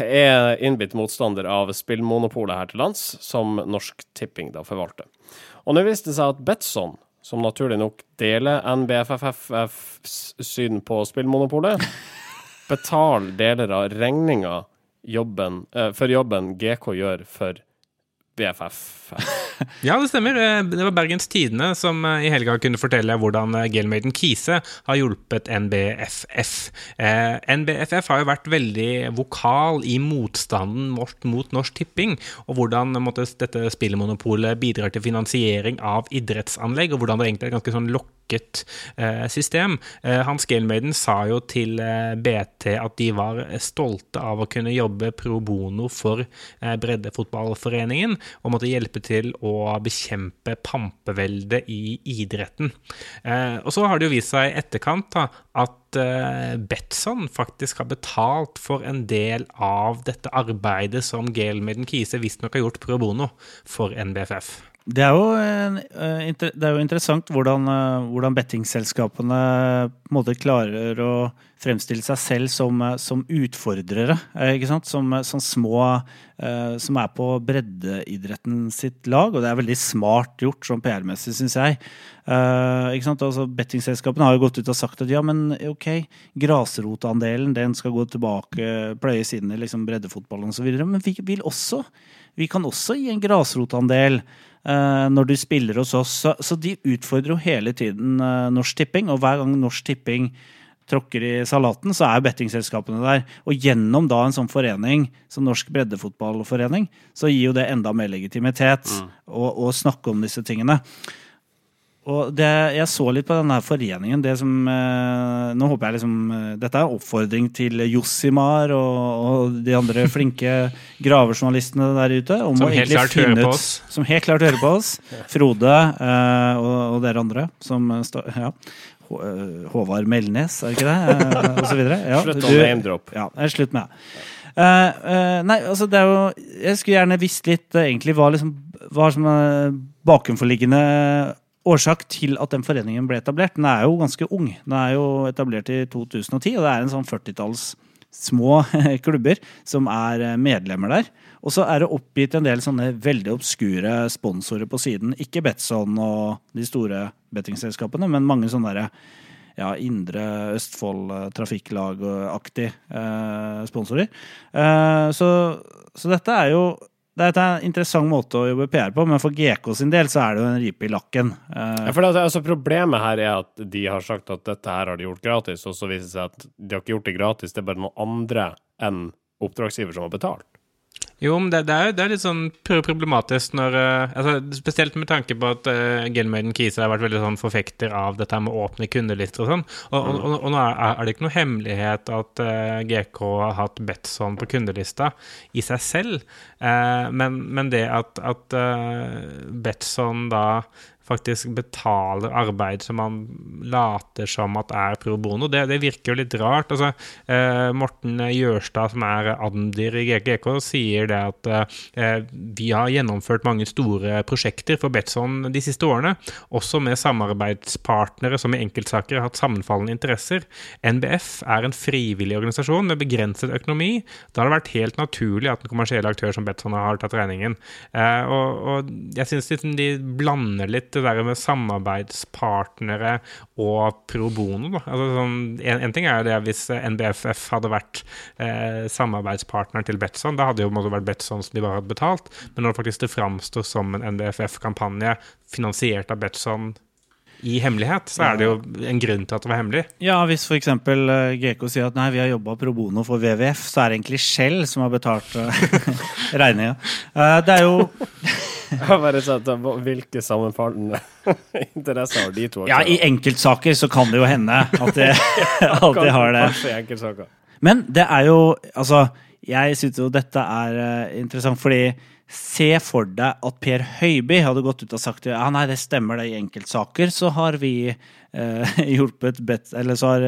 er 0.02 0.56
innbitt 0.64 0.94
motstander 0.98 1.46
av 1.50 1.70
spillmonopolet 1.76 2.58
her 2.58 2.70
til 2.70 2.82
lands, 2.82 3.04
som 3.22 3.60
Norsk 3.62 4.02
Tipping 4.18 4.50
da 4.54 4.64
forvalter. 4.66 5.06
Og 5.66 5.76
nå 5.76 5.84
viste 5.86 6.10
det 6.10 6.18
seg 6.18 6.34
at 6.34 6.42
Betson, 6.46 6.96
som 7.22 7.42
naturlig 7.42 7.78
nok 7.78 8.02
deler 8.18 8.62
NBFFFs 8.82 10.16
syn 10.42 10.82
på 10.86 11.02
spillmonopolet, 11.06 11.82
betaler 12.70 13.34
deler 13.38 13.74
av 13.74 13.90
regninga 13.94 14.64
jobben, 15.06 15.66
eh, 15.72 15.92
for 15.94 16.10
jobben 16.10 16.56
GK 16.58 16.94
gjør 16.98 17.26
for 17.26 17.62
BFF. 18.36 18.78
ja, 19.86 19.96
det 20.00 20.10
stemmer. 20.10 20.36
Eh, 20.40 20.62
det 20.68 20.82
var 20.84 20.94
Bergens 20.96 21.28
Tidende 21.32 21.70
som 21.78 22.04
eh, 22.04 22.26
i 22.26 22.32
helga 22.32 22.58
kunne 22.62 22.80
fortelle 22.80 23.16
hvordan 23.20 23.56
Gailmaiden 23.72 24.14
Kise 24.16 24.60
har 24.60 24.98
hjulpet 24.98 25.48
NBFF. 25.48 26.54
NBFF 27.56 28.10
har 28.12 28.22
jo 28.22 28.28
vært 28.28 28.50
veldig 28.52 28.90
vokal 29.16 29.80
i 29.88 29.96
motstanden 30.02 30.92
mot 30.96 31.56
Norsk 31.56 31.80
Tipping, 31.80 32.16
og 32.46 32.60
hvordan 32.60 32.96
måtte, 33.02 33.24
dette 33.40 33.66
spillemonopolet 33.72 34.60
bidrar 34.60 34.92
til 34.94 35.04
finansiering 35.06 35.80
av 35.84 36.10
idrettsanlegg, 36.14 36.94
og 36.94 37.02
hvordan 37.02 37.20
det 37.22 37.30
egentlig 37.30 37.50
er 37.50 37.58
ganske 37.58 37.74
sånn 37.74 37.90
lokk 37.94 38.12
lukket 38.26 38.66
eh, 38.96 39.28
system. 39.28 39.78
Eh, 40.02 40.20
Hans 40.20 40.46
Gailmaiden 40.46 40.94
sa 40.94 41.26
jo 41.26 41.40
til 41.40 41.78
eh, 41.80 42.14
BT 42.14 42.76
at 42.78 42.96
de 42.98 43.12
var 43.12 43.46
stolte 43.58 44.20
av 44.20 44.40
å 44.40 44.46
kunne 44.46 44.72
jobbe 44.72 45.12
pro 45.12 45.40
bono 45.40 45.88
for 45.88 46.24
Breddefotballforeningen, 46.60 48.16
og 48.42 48.54
måtte 48.54 48.70
hjelpe 48.70 49.02
til 49.04 49.32
å 49.44 49.76
bekjempe 49.82 50.56
pampeveldet 50.66 51.68
i 51.72 51.98
idretten. 52.16 52.72
Og 53.64 53.70
så 53.74 53.86
har 53.86 53.98
det 53.98 54.08
jo 54.08 54.14
vist 54.14 54.34
seg 54.34 54.50
i 54.50 54.56
etterkant 54.60 55.10
da, 55.14 55.26
at 55.56 55.98
Betson 56.68 57.26
faktisk 57.32 57.80
har 57.80 57.90
betalt 57.90 58.60
for 58.60 58.84
en 58.86 59.04
del 59.08 59.46
av 59.56 60.02
dette 60.08 60.32
arbeidet 60.36 61.04
som 61.06 61.32
Gelmaiden 61.36 61.88
Kise 61.88 62.20
visstnok 62.22 62.56
har 62.56 62.66
gjort 62.66 62.80
pro 62.82 62.98
bono 63.00 63.30
for 63.64 63.94
NBFF. 63.96 64.75
Det 64.86 65.02
er, 65.02 65.16
jo, 65.18 65.32
eh, 65.34 66.28
det 66.30 66.62
er 66.62 66.76
jo, 66.76 66.78
interessant 66.78 67.26
hvordan, 67.34 67.64
eh, 67.66 68.04
hvordan 68.06 68.36
bettingselskapene 68.36 69.38
klarer 70.38 71.00
å 71.02 71.14
fremstille 71.58 72.04
seg 72.06 72.20
selv 72.22 72.52
som, 72.52 72.84
som 73.02 73.24
utfordrere. 73.26 74.14
Som, 74.86 75.10
som, 75.26 75.42
små 75.42 75.80
som 76.78 76.98
er 77.00 77.08
på 77.16 77.26
breddeidretten 77.48 78.68
sitt 78.70 79.08
lag. 79.10 79.34
Og 79.34 79.42
det 79.42 79.50
er 79.50 79.58
veldig 79.58 79.78
smart 79.80 80.44
gjort 80.44 80.68
sånn 80.68 80.84
PR-messig, 80.84 81.34
syns 81.34 81.56
jeg. 81.58 81.80
Altså, 82.28 83.46
bettingselskapene 83.58 84.28
har 84.28 84.36
jo 84.36 84.44
gått 84.44 84.60
ut 84.60 84.70
og 84.70 84.78
sagt 84.78 85.02
at 85.02 85.10
ja, 85.10 85.24
men 85.24 85.56
ok, 85.66 86.04
grasrotandelen 86.38 87.56
den 87.56 87.74
skal 87.74 87.96
gå 87.96 88.04
tilbake, 88.12 88.94
pløyes 89.02 89.34
inn 89.34 89.50
i 89.50 89.58
liksom 89.64 89.88
breddefotballen 89.88 90.52
osv. 90.54 90.68
Men 90.84 91.02
vi 91.02 91.16
vil 91.24 91.42
også 91.42 91.82
vi 92.36 92.48
kan 92.52 92.66
også 92.68 92.98
gi 92.98 93.08
en 93.12 93.22
grasrotandel 93.22 94.20
når 94.66 95.28
du 95.28 95.34
spiller 95.38 95.78
hos 95.78 95.92
oss. 95.94 96.12
Så, 96.24 96.32
så, 96.42 96.56
de 96.58 96.74
utfordrer 96.82 97.30
jo 97.30 97.38
hele 97.38 97.70
tiden 97.76 98.16
uh, 98.18 98.48
Norsk 98.50 98.80
Tipping, 98.80 99.10
og 99.12 99.20
hver 99.22 99.38
gang 99.38 99.52
Norsk 99.60 99.86
Tipping 99.86 100.30
tråkker 100.90 101.22
i 101.22 101.32
salaten, 101.48 101.94
så 101.94 102.06
er 102.08 102.24
bettingselskapene 102.24 103.02
der. 103.02 103.24
Og 103.46 103.58
gjennom 103.66 104.08
da 104.10 104.22
en 104.24 104.34
sånn 104.34 104.50
forening 104.50 105.08
som 105.32 105.46
Norsk 105.46 105.70
breddefotballforening, 105.74 106.88
så 107.16 107.30
gir 107.30 107.48
jo 107.48 107.54
det 107.56 107.66
enda 107.72 107.92
mer 107.96 108.10
legitimitet 108.12 108.90
mm. 108.90 109.08
å, 109.26 109.50
å 109.66 109.72
snakke 109.74 110.12
om 110.12 110.22
disse 110.24 110.44
tingene. 110.46 110.78
Og 112.06 112.28
det, 112.38 112.46
jeg 112.76 112.86
så 112.86 113.04
litt 113.10 113.26
på 113.26 113.34
den 113.34 113.50
her 113.50 113.62
foreningen. 113.66 114.20
Det 114.22 114.36
som, 114.38 114.50
eh, 114.70 115.48
nå 115.58 115.68
håper 115.72 115.88
jeg 115.88 115.96
liksom 115.96 116.12
eh, 116.30 116.52
Dette 116.62 116.78
er 116.78 116.92
oppfordring 116.94 117.48
til 117.56 117.82
Jossimar 117.90 118.70
og, 118.76 118.98
og 119.26 119.56
de 119.66 119.74
andre 119.74 120.04
flinke 120.14 120.52
gravejournalistene 121.02 121.88
der 121.98 122.14
ute. 122.20 122.38
Om 122.46 122.60
Som 122.62 122.68
å 122.68 122.74
helt 122.74 122.92
klart 122.94 123.16
finne 123.16 123.32
hører 123.34 123.42
på 123.42 123.48
ut- 123.50 123.54
oss. 123.58 123.66
Som 123.90 124.06
helt 124.06 124.28
klart 124.28 124.44
hører 124.46 124.60
på 124.62 124.70
oss. 124.78 124.92
Frode 125.34 125.72
eh, 125.74 126.60
og, 126.62 126.76
og 126.96 127.00
dere 127.06 127.24
andre 127.26 127.48
som 127.66 127.90
eh, 127.98 128.04
står 128.06 128.30
Ja. 128.36 128.52
Håvard 129.06 130.08
Melnes, 130.10 130.56
er 130.66 130.72
det 130.72 130.80
ikke 130.80 130.86
det? 130.88 131.18
Eh, 131.26 131.50
og 131.60 131.66
så 131.70 131.76
videre. 131.78 131.98
Ja, 132.10 132.22
Slutt 132.24 132.40
med 132.40 132.48
du- 132.50 132.62
name-drop. 132.62 133.12
ja, 133.14 133.26
slutt 133.54 133.76
med 133.76 133.86
det. 133.86 134.22
Uh, 134.56 134.62
uh, 134.64 135.40
nei, 135.44 135.58
altså 135.68 135.84
det 135.84 135.98
er 136.00 136.06
jo 136.08 136.20
Jeg 136.64 136.78
skulle 136.80 136.94
gjerne 136.96 137.18
visst 137.20 137.44
litt 137.50 137.76
uh, 137.76 137.82
egentlig 137.82 138.14
hva, 138.16 138.30
liksom, 138.32 138.54
hva 138.96 139.10
som 139.12 139.26
er 139.28 139.74
bakenforliggende 140.08 140.78
årsak 141.66 142.06
til 142.12 142.38
at 142.42 142.54
den 142.54 142.64
foreningen 142.66 143.08
ble 143.10 143.18
etablert. 143.20 143.56
Den 143.58 143.66
er 143.68 143.84
jo 143.86 143.98
ganske 144.00 144.28
ung. 144.30 144.52
Den 144.64 144.76
er 144.78 144.94
jo 144.94 145.06
etablert 145.30 145.70
i 145.72 145.82
2010, 145.90 146.56
og 146.56 146.64
det 146.66 146.72
er 146.72 146.84
en 146.84 146.94
sånn 146.94 147.08
40-talls 147.08 147.74
små 148.16 148.62
klubber 149.06 149.40
som 149.66 149.90
er 149.92 150.24
eh, 150.24 150.38
medlemmer 150.40 150.94
der. 150.94 151.12
Og 151.46 151.54
så 151.54 151.66
er 151.68 151.82
det 151.82 151.92
oppgitt 151.92 152.36
en 152.38 152.46
del 152.46 152.62
sånne 152.64 152.90
veldig 153.02 153.34
obskure 153.34 153.98
sponsorer 154.12 154.68
på 154.70 154.80
siden. 154.80 155.14
Ikke 155.22 155.44
Betson 155.44 155.98
og 156.00 156.40
de 156.56 156.66
store 156.66 157.08
bettingselskapene, 157.36 158.08
men 158.10 158.26
mange 158.26 158.50
sånne 158.52 158.72
derre 158.72 158.88
ja, 159.56 159.72
Indre 159.80 160.24
Østfold 160.56 161.12
eh, 161.12 161.28
Trafikklag-aktig 161.36 162.68
eh, 162.68 163.62
sponsorer. 163.70 164.10
Eh, 164.52 165.08
så, 165.16 165.30
så 165.96 166.12
dette 166.12 166.36
er 166.44 166.52
jo 166.52 166.68
det 167.16 167.28
er 167.30 167.38
en 167.40 167.62
interessant 167.64 168.08
måte 168.10 168.36
å 168.36 168.48
jobbe 168.50 168.66
PR 168.68 168.92
på, 168.92 169.06
men 169.08 169.20
for 169.22 169.32
GK 169.32 169.70
sin 169.78 169.92
del 169.92 170.10
så 170.12 170.20
er 170.20 170.36
det 170.36 170.42
jo 170.42 170.48
en 170.50 170.58
ripe 170.60 170.84
i 170.84 170.90
lakken. 170.92 171.30
Eh, 171.48 171.86
Ja, 171.86 171.92
for 171.96 172.04
det, 172.04 172.10
altså, 172.20 172.42
problemet 172.44 173.00
her 173.00 173.22
er 173.24 173.30
at 173.38 173.64
de 173.76 173.86
har 173.88 174.04
sagt 174.04 174.30
at 174.34 174.44
dette 174.44 174.68
her 174.68 174.92
har 174.92 175.00
de 175.00 175.06
gjort 175.08 175.24
gratis, 175.24 175.64
og 175.66 175.78
så 175.78 175.88
viser 175.88 176.04
det 176.04 176.12
seg 176.12 176.24
at 176.28 176.46
de 176.56 176.76
har 176.76 176.84
ikke 176.84 176.94
gjort 176.96 177.08
det 177.08 177.16
gratis, 177.16 177.56
det 177.56 177.62
er 177.64 177.70
bare 177.70 177.80
noen 177.86 178.04
andre 178.04 178.50
enn 178.84 179.00
oppdragsgiver 179.40 179.96
som 179.96 180.06
har 180.06 180.12
betalt. 180.12 180.55
Jo, 181.22 181.38
men 181.40 181.48
det, 181.48 181.62
det, 181.64 181.72
er, 181.74 181.94
det 181.96 182.02
er 182.04 182.10
litt 182.12 182.20
sånn 182.20 182.42
problematisk 182.66 183.54
når 183.56 183.76
uh, 183.76 184.16
altså, 184.20 184.34
Spesielt 184.58 184.98
med 185.00 185.08
tanke 185.08 185.32
på 185.38 185.48
at 185.48 185.68
uh, 185.70 186.04
Gelmøyden 186.12 186.52
Kise 186.56 186.82
har 186.82 186.90
vært 186.92 187.06
veldig 187.06 187.22
sånn 187.22 187.38
forfekter 187.40 187.94
av 187.96 188.18
dette 188.20 188.40
med 188.44 188.52
åpne 188.52 188.88
kundelister 188.92 189.46
og 189.46 189.52
sånn. 189.54 189.64
Og, 189.94 189.96
og, 189.96 190.18
og, 190.20 190.34
og 190.36 190.52
nå 190.52 190.60
er, 190.60 191.00
det 191.00 191.14
ikke 191.14 191.24
noe 191.24 191.36
hemmelighet 191.38 192.12
at 192.18 192.44
uh, 192.44 192.82
GK 192.84 193.22
har 193.46 193.56
hatt 193.62 193.80
Betson 193.88 194.36
på 194.36 194.50
kundelista 194.56 195.14
i 195.56 195.64
seg 195.64 195.80
selv. 195.86 196.36
uh, 196.60 197.08
men, 197.08 197.40
men 197.56 197.72
det 197.72 197.86
at, 197.88 198.20
at 198.20 198.56
eh, 198.56 199.16
Betson 199.64 200.28
da 200.32 200.44
faktisk 201.06 201.52
betaler 201.56 202.34
arbeid 202.34 202.82
som 202.84 202.98
man 203.00 203.18
later 203.66 204.28
som 204.30 204.56
at 204.60 204.72
er 204.74 204.98
pro 205.00 205.16
bono. 205.20 205.48
Det, 205.50 205.64
det 205.70 205.80
virker 205.82 206.12
jo 206.12 206.18
litt 206.20 206.34
rart. 206.40 206.72
Altså, 206.74 206.92
eh, 207.30 207.70
Morten 207.76 208.20
Gjørstad, 208.32 208.94
som 208.94 209.04
er 209.06 209.32
admdir 209.36 209.96
i 210.00 210.06
GK, 210.26 210.48
sier 210.64 211.10
det 211.10 211.20
at 211.30 211.50
eh, 211.96 212.18
vi 212.30 212.70
har 212.74 212.92
gjennomført 212.92 213.46
mange 213.46 213.68
store 213.68 214.22
prosjekter 214.26 214.80
for 214.80 214.92
Betson 214.92 215.46
de 215.52 215.62
siste 215.62 215.86
årene, 215.86 216.16
også 216.54 216.80
med 216.82 216.98
samarbeidspartnere 217.00 218.40
som 218.40 218.54
i 218.56 218.62
enkeltsaker 218.64 219.20
har 219.20 219.28
hatt 219.28 219.40
sammenfallende 219.40 219.94
interesser. 219.94 220.46
NBF 220.86 221.40
er 221.46 221.66
en 221.66 221.76
frivillig 221.76 222.38
organisasjon 222.38 222.90
med 222.90 223.00
begrenset 223.02 223.54
økonomi. 223.54 224.00
Da 224.32 224.42
har 224.42 224.50
det 224.50 224.58
vært 224.58 224.74
helt 224.74 225.00
naturlig 225.00 225.52
at 225.52 225.62
en 225.64 225.72
kommersiell 225.72 226.08
aktør 226.08 226.34
som 226.34 226.46
Betson 226.46 226.76
har 226.76 227.00
tatt 227.02 227.16
regningen. 227.16 227.56
Eh, 227.96 228.22
og, 228.26 228.62
og 228.66 228.92
jeg 229.16 229.30
syns 229.30 229.50
liksom 229.52 229.76
de 229.78 229.90
blander 230.18 230.70
litt 230.70 230.95
det 230.96 231.04
der 231.04 231.22
med 231.26 231.38
samarbeidspartnere 231.40 233.18
og 233.62 234.00
pro 234.10 234.30
bono. 234.34 234.72
Da. 234.76 234.82
Altså, 234.84 235.08
sånn, 235.18 235.36
en, 235.60 235.84
en 235.86 235.94
ting 235.96 236.08
er 236.08 236.20
jo 236.20 236.28
det 236.30 236.38
hvis 236.46 236.64
NBFF 236.72 237.46
hadde 237.54 237.72
vært 237.72 238.02
eh, 238.42 238.86
samarbeidspartner 238.92 239.86
til 239.86 240.00
Betson. 240.02 240.38
Da 240.38 240.50
hadde 240.50 240.66
jo 240.66 240.72
måtte 240.74 240.92
vært 240.94 241.08
Betson 241.08 241.44
som 241.44 241.56
de 241.56 241.64
bare 241.64 241.80
hadde 241.80 241.92
betalt. 241.92 242.32
Men 242.54 242.66
når 242.66 242.74
det 242.74 242.80
faktisk 242.82 243.04
det 243.06 243.12
framstår 243.12 243.68
som 243.68 243.94
en 243.96 244.08
NBFF-kampanje 244.16 245.16
finansiert 245.52 246.12
av 246.12 246.20
Betson 246.24 246.74
i 247.44 247.58
hemmelighet, 247.60 248.08
så 248.08 248.24
er 248.30 248.38
det 248.38 248.46
jo 248.46 248.54
en 248.88 249.00
grunn 249.02 249.26
til 249.28 249.36
at 249.36 249.44
det 249.44 249.50
var 249.50 249.60
hemmelig. 249.60 249.84
Ja, 250.02 250.16
hvis 250.28 250.46
f.eks. 250.48 250.70
GK 251.42 251.64
sier 251.68 251.90
at 251.90 251.98
nei, 251.98 252.08
vi 252.14 252.22
har 252.22 252.30
jobba 252.32 252.56
pro 252.60 252.72
bono 252.76 253.04
for 253.06 253.20
WWF, 253.20 253.60
så 253.68 253.84
er 253.84 253.92
det 253.92 254.00
egentlig 254.00 254.22
Shell 254.24 254.62
som 254.68 254.86
har 254.86 254.92
betalt 254.94 255.36
uh, 255.40 255.64
regninga. 256.32 256.76
Eh, 257.12 257.38
det 257.46 257.58
er 257.58 257.66
jo 257.66 257.88
Jeg 258.70 258.98
bare 259.02 259.22
sett 259.24 259.48
uh, 259.50 259.68
hvilke 259.84 260.22
sammenfallende 260.24 261.00
interesser 261.76 262.26
har 262.26 262.34
de 262.34 262.48
to. 262.52 262.66
Ja, 262.70 262.82
i 262.82 262.98
enkeltsaker 263.06 263.76
så 263.78 263.88
kan 263.92 264.10
det 264.12 264.20
jo 264.20 264.28
hende 264.28 264.58
at 264.66 264.98
de, 264.98 265.12
at 265.70 266.00
de 266.00 266.10
har 266.18 266.36
det. 266.36 267.28
Men 267.64 267.86
det 267.88 268.04
er 268.04 268.28
jo 268.28 268.40
Altså, 268.74 269.06
jeg 269.46 269.78
syns 269.78 270.02
jo 270.02 270.10
dette 270.12 270.42
er 270.42 270.82
eh, 270.82 271.16
interessant, 271.22 271.60
fordi 271.60 271.94
Se 272.26 272.72
for 272.82 273.06
deg 273.06 273.44
at 273.46 273.58
Per 273.62 273.84
Høiby 274.00 274.40
hadde 274.42 274.64
gått 274.66 274.80
ut 274.82 274.94
og 274.96 274.98
sagt 274.98 275.28
ja, 275.30 275.44
nei, 275.54 275.62
det 275.70 275.76
stemmer 275.78 276.18
det, 276.18 276.24
i 276.32 276.38
enkeltsaker 276.40 277.12
så 277.14 277.30
har 277.36 277.54
vi 277.62 277.92
eh, 277.92 278.80
hjulpet 278.96 279.38
Eller 279.78 279.94
så 279.94 280.10
har 280.10 280.26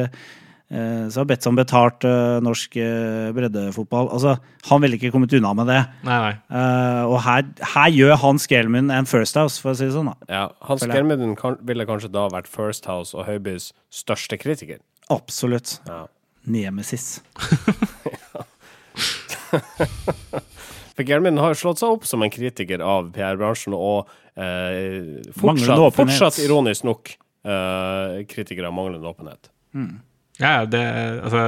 så 1.09 1.23
har 1.23 1.25
Betson 1.25 1.57
betalt 1.57 2.05
eh, 2.05 2.37
norsk 2.45 2.75
eh, 2.77 3.31
breddefotball. 3.33 4.11
Altså, 4.13 4.35
han 4.69 4.83
ville 4.83 4.99
ikke 4.99 5.09
kommet 5.15 5.33
unna 5.33 5.53
med 5.57 5.65
det. 5.71 5.79
Nei, 6.05 6.17
nei. 6.21 6.35
Uh, 6.45 7.09
og 7.09 7.15
her, 7.25 7.47
her 7.73 7.89
gjør 7.95 8.13
Hans 8.21 8.45
Gelmund 8.51 8.93
en 8.93 9.09
First 9.09 9.39
House, 9.39 9.57
for 9.61 9.73
å 9.73 9.79
si 9.79 9.87
det 9.87 9.95
sånn. 9.95 10.11
da. 10.11 10.29
Ja, 10.29 10.43
Hans 10.67 10.85
Gelmund 10.85 11.33
kan, 11.39 11.57
ville 11.65 11.87
kanskje 11.89 12.11
da 12.13 12.27
vært 12.29 12.49
First 12.51 12.85
House 12.89 13.17
og 13.17 13.25
Høibys 13.25 13.71
største 13.89 14.37
kritiker. 14.37 14.77
Absolutt. 15.09 15.79
Ja. 15.89 16.03
Nemesis. 16.49 17.17
For 20.93 21.07
Gelmund 21.07 21.41
har 21.41 21.55
jo 21.55 21.59
slått 21.63 21.81
seg 21.81 21.95
opp 21.95 22.05
som 22.05 22.21
en 22.21 22.31
kritiker 22.33 22.83
av 22.85 23.09
PR-bransjen, 23.15 23.73
og 23.73 24.05
uh, 24.37 25.17
fortsatt, 25.33 25.81
fortsatt 25.97 26.37
ironisk 26.43 26.85
nok 26.85 27.09
uh, 27.47 28.21
kritiker 28.29 28.69
av 28.69 28.75
manglende 28.75 29.09
åpenhet. 29.09 29.49
Ja, 30.39 30.63
det, 30.65 30.79
altså, 31.25 31.41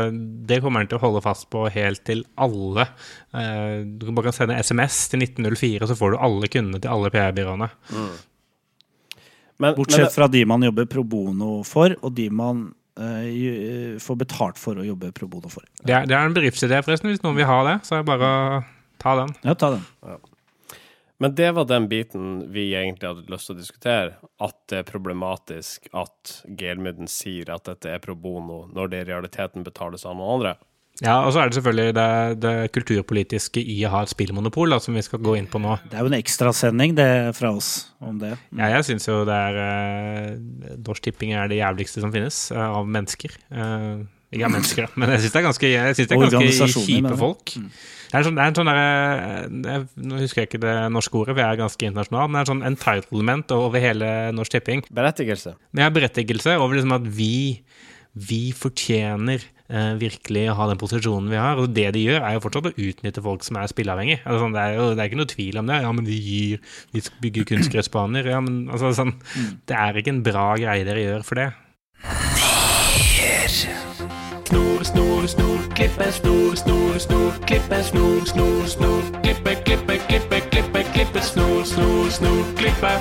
det 0.48 0.58
kommer 0.64 0.84
han 0.84 0.90
til 0.92 1.00
å 1.00 1.06
holde 1.06 1.22
fast 1.24 1.48
på 1.54 1.64
helt 1.72 2.04
til 2.08 2.26
alle. 2.36 2.90
Eh, 3.32 3.86
du 3.88 4.04
kan 4.10 4.18
bare 4.18 4.34
sende 4.36 4.58
SMS 4.60 5.06
til 5.14 5.24
1904, 5.24 5.88
så 5.88 5.96
får 5.96 6.12
du 6.12 6.20
alle 6.28 6.50
kundene 6.52 6.82
til 6.84 6.92
alle 6.92 7.12
PR-byråene. 7.14 7.70
Mm. 7.96 8.12
Bortsett 9.78 10.08
men, 10.10 10.14
fra 10.16 10.28
de 10.34 10.44
man 10.50 10.66
jobber 10.66 10.90
pro 10.92 11.06
bono 11.08 11.62
for, 11.68 11.96
og 12.02 12.16
de 12.18 12.28
man 12.34 12.66
eh, 13.00 13.96
får 14.02 14.20
betalt 14.26 14.60
for 14.60 14.82
å 14.82 14.86
jobbe 14.86 15.14
pro 15.16 15.30
bono 15.32 15.52
for. 15.54 15.64
Det 15.80 15.96
er, 15.96 16.10
det 16.10 16.18
er 16.18 16.28
en 16.28 16.36
bedriftsidé, 16.36 16.82
forresten. 16.84 17.14
Hvis 17.14 17.24
noen 17.24 17.40
vil 17.40 17.48
ha 17.48 17.62
det, 17.70 17.78
så 17.88 17.96
er 17.96 18.04
det 18.04 18.12
bare 18.12 18.28
å 18.28 18.62
ta 19.02 19.16
den. 19.22 19.34
Ja, 19.48 19.56
ta 19.56 19.72
den. 19.78 19.88
Men 21.22 21.36
det 21.38 21.52
var 21.54 21.68
den 21.70 21.86
biten 21.92 22.52
vi 22.52 22.72
egentlig 22.74 23.12
hadde 23.12 23.30
lyst 23.30 23.50
til 23.50 23.54
å 23.54 23.60
diskutere. 23.60 24.16
At 24.42 24.58
det 24.72 24.80
er 24.82 24.88
problematisk 24.88 25.86
at 25.94 26.40
Gelmuden 26.58 27.10
sier 27.12 27.52
at 27.54 27.68
dette 27.70 27.92
er 27.94 28.02
pro 28.02 28.16
bono, 28.18 28.64
når 28.74 28.90
det 28.90 29.04
i 29.04 29.10
realiteten 29.12 29.66
betales 29.68 30.08
av 30.10 30.18
noen 30.18 30.40
andre. 30.40 30.56
Ja, 31.02 31.20
og 31.26 31.32
så 31.34 31.44
er 31.44 31.50
det 31.50 31.58
selvfølgelig 31.58 31.94
det, 31.98 32.08
det 32.42 32.56
kulturpolitiske 32.76 33.62
i 33.62 33.78
å 33.88 33.94
ha 33.94 34.02
et 34.06 34.12
spillmonopol, 34.12 34.74
da, 34.74 34.82
som 34.82 34.98
vi 34.98 35.06
skal 35.06 35.22
gå 35.24 35.38
inn 35.40 35.48
på 35.50 35.62
nå. 35.62 35.78
Det 35.90 35.98
er 35.98 36.06
jo 36.06 36.12
en 36.12 36.18
ekstrasending 36.18 36.98
det 36.98 37.08
fra 37.38 37.54
oss 37.58 37.72
om 38.02 38.20
det. 38.22 38.34
Ja, 38.58 38.74
jeg 38.76 38.90
syns 38.90 39.08
jo 39.10 39.22
det 39.30 39.38
er 39.38 39.62
eh, 39.62 40.76
Norsk 40.82 41.06
Tipping 41.06 41.34
er 41.38 41.50
det 41.54 41.62
jævligste 41.62 42.04
som 42.04 42.14
finnes 42.14 42.44
eh, 42.54 42.66
av 42.66 42.90
mennesker. 42.90 43.38
Eh, 43.50 44.04
ikke 44.34 44.50
av 44.50 44.54
mennesker, 44.58 44.90
da, 44.90 44.94
men 45.02 45.16
jeg 45.16 45.26
syns 45.26 45.34
det 45.34 45.42
er 45.42 45.50
ganske, 45.52 45.74
jeg 45.74 45.98
synes 45.98 46.12
det 46.12 46.18
er 46.20 46.38
ganske 46.38 46.70
kjipe 46.76 47.18
folk. 47.24 47.58
jeg. 47.58 47.74
Det 48.12 48.18
er, 48.20 48.26
sånn, 48.28 48.36
det 48.36 48.44
er 48.44 48.50
en 48.52 48.58
sånn 48.58 48.68
der, 48.68 49.70
jeg, 49.72 49.84
Nå 50.04 50.18
husker 50.20 50.42
jeg 50.42 50.50
ikke 50.50 50.60
det 50.66 50.76
norske 50.92 51.16
ordet, 51.16 51.38
jeg 51.40 51.48
er 51.48 51.62
ganske 51.62 51.88
internasjonale, 51.88 52.28
men 52.28 52.36
det 52.36 52.42
er 52.42 52.44
en 52.44 52.50
sånn 52.50 52.68
entitlement 52.68 53.54
over 53.56 53.80
hele 53.80 54.10
Norsk 54.36 54.58
Tipping. 54.58 54.84
Berettigelse. 54.92 55.56
Ja, 55.80 55.88
berettigelse 55.96 56.58
over 56.60 56.76
liksom 56.76 56.92
at 56.98 57.08
vi, 57.08 57.62
vi 58.12 58.42
fortjener 58.52 59.40
eh, 59.72 59.94
virkelig 60.02 60.44
å 60.52 60.58
ha 60.60 60.68
den 60.74 60.82
posisjonen 60.82 61.32
vi 61.32 61.40
har. 61.40 61.62
Og 61.62 61.72
det 61.72 61.88
de 61.96 62.04
gjør, 62.04 62.20
er 62.20 62.36
jo 62.36 62.44
fortsatt 62.44 62.68
å 62.68 62.74
utnytte 62.76 63.24
folk 63.24 63.48
som 63.48 63.62
er 63.62 63.72
spilleavhengige. 63.72 64.20
Altså, 64.26 64.44
sånn, 64.44 64.58
det, 64.58 64.66
er 64.66 64.76
jo, 64.76 64.90
det 64.92 65.06
er 65.06 65.12
ikke 65.12 65.22
noe 65.22 65.32
tvil 65.32 65.62
om 65.64 65.72
det. 65.72 65.80
Ja, 65.86 65.96
men 65.96 66.12
de 66.12 66.20
gir 66.20 66.78
Vi 66.92 67.06
bygger 67.24 67.48
kunstgressbaner. 67.54 68.28
Ja, 68.36 68.44
men 68.44 68.66
altså 68.68 68.92
sånn 68.98 69.16
Det 69.70 69.78
er 69.78 70.04
ikke 70.04 70.18
en 70.18 70.24
bra 70.28 70.50
greie 70.60 70.84
dere 70.88 71.08
gjør 71.08 71.24
for 71.32 71.40
det. 71.40 71.50
Snor, 74.52 74.84
snor, 74.84 75.28
snor, 75.32 75.60
klippe, 75.78 76.12
snor, 76.12 76.56
snor, 76.60 76.81
snor, 77.00 77.32
klippe, 77.48 77.78
snor, 77.84 78.26
snor, 78.28 78.66
snor, 78.68 79.02
klippe, 79.24 79.56
klippe, 79.66 79.98
klippe, 80.10 80.40
klippe, 80.52 80.84
klippe, 80.94 81.22
snor, 81.24 81.64
snor, 81.66 82.10
snor, 82.12 82.42
klippe, 82.60 82.94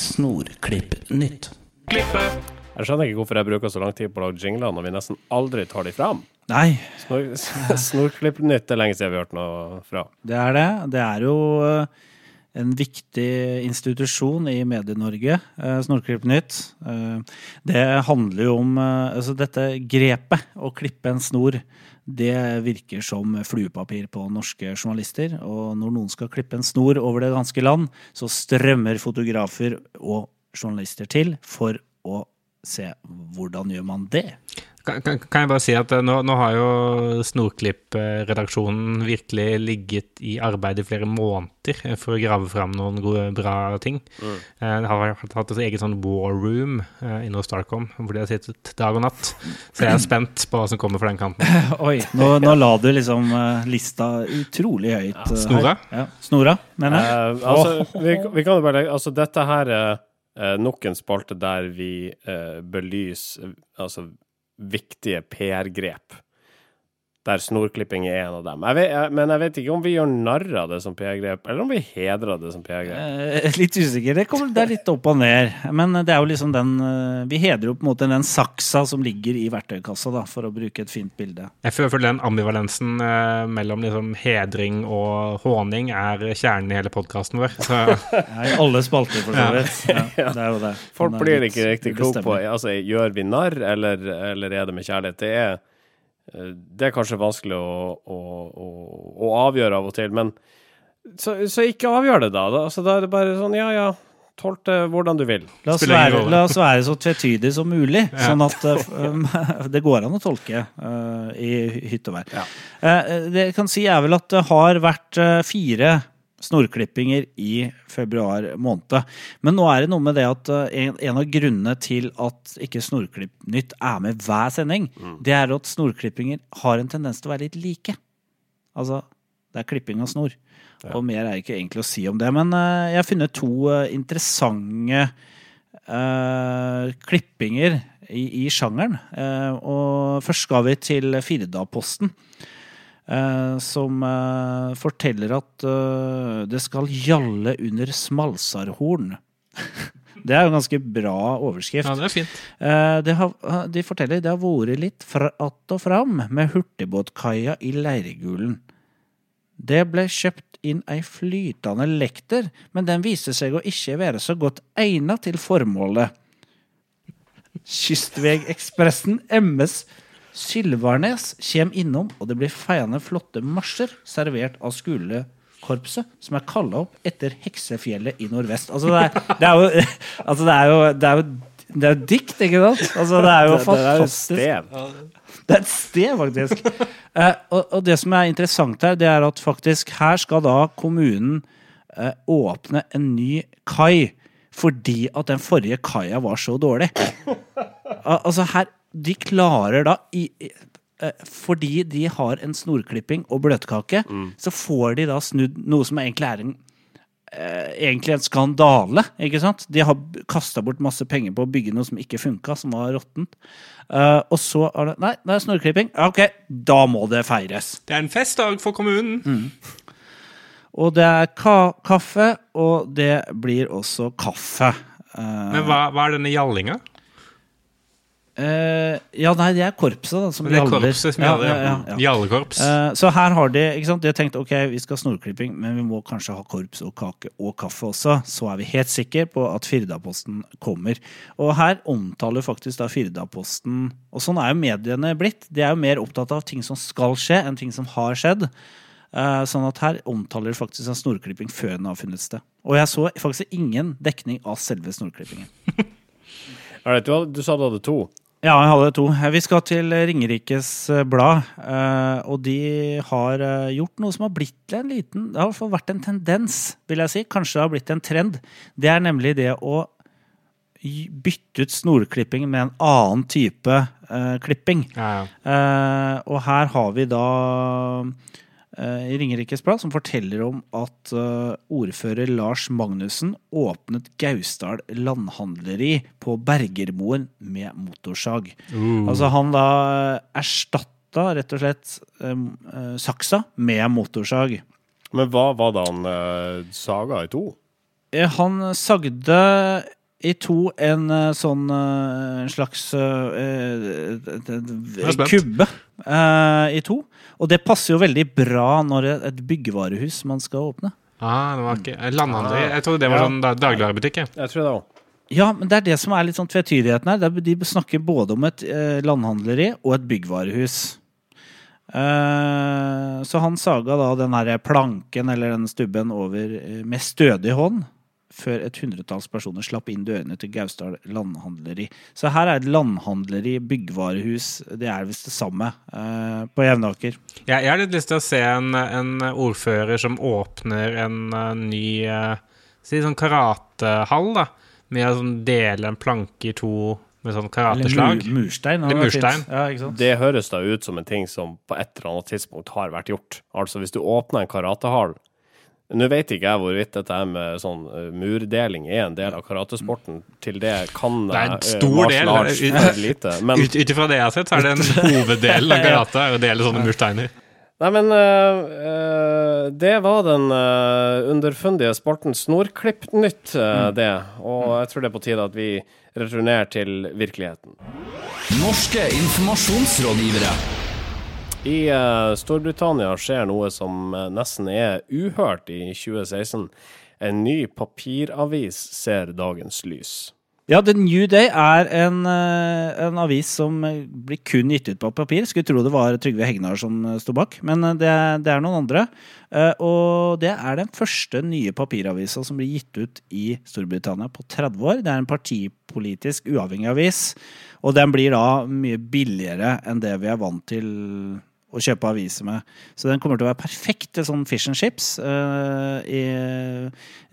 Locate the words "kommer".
50.80-51.00, 74.28-74.50, 171.38-171.78, 240.58-240.98, 413.22-413.38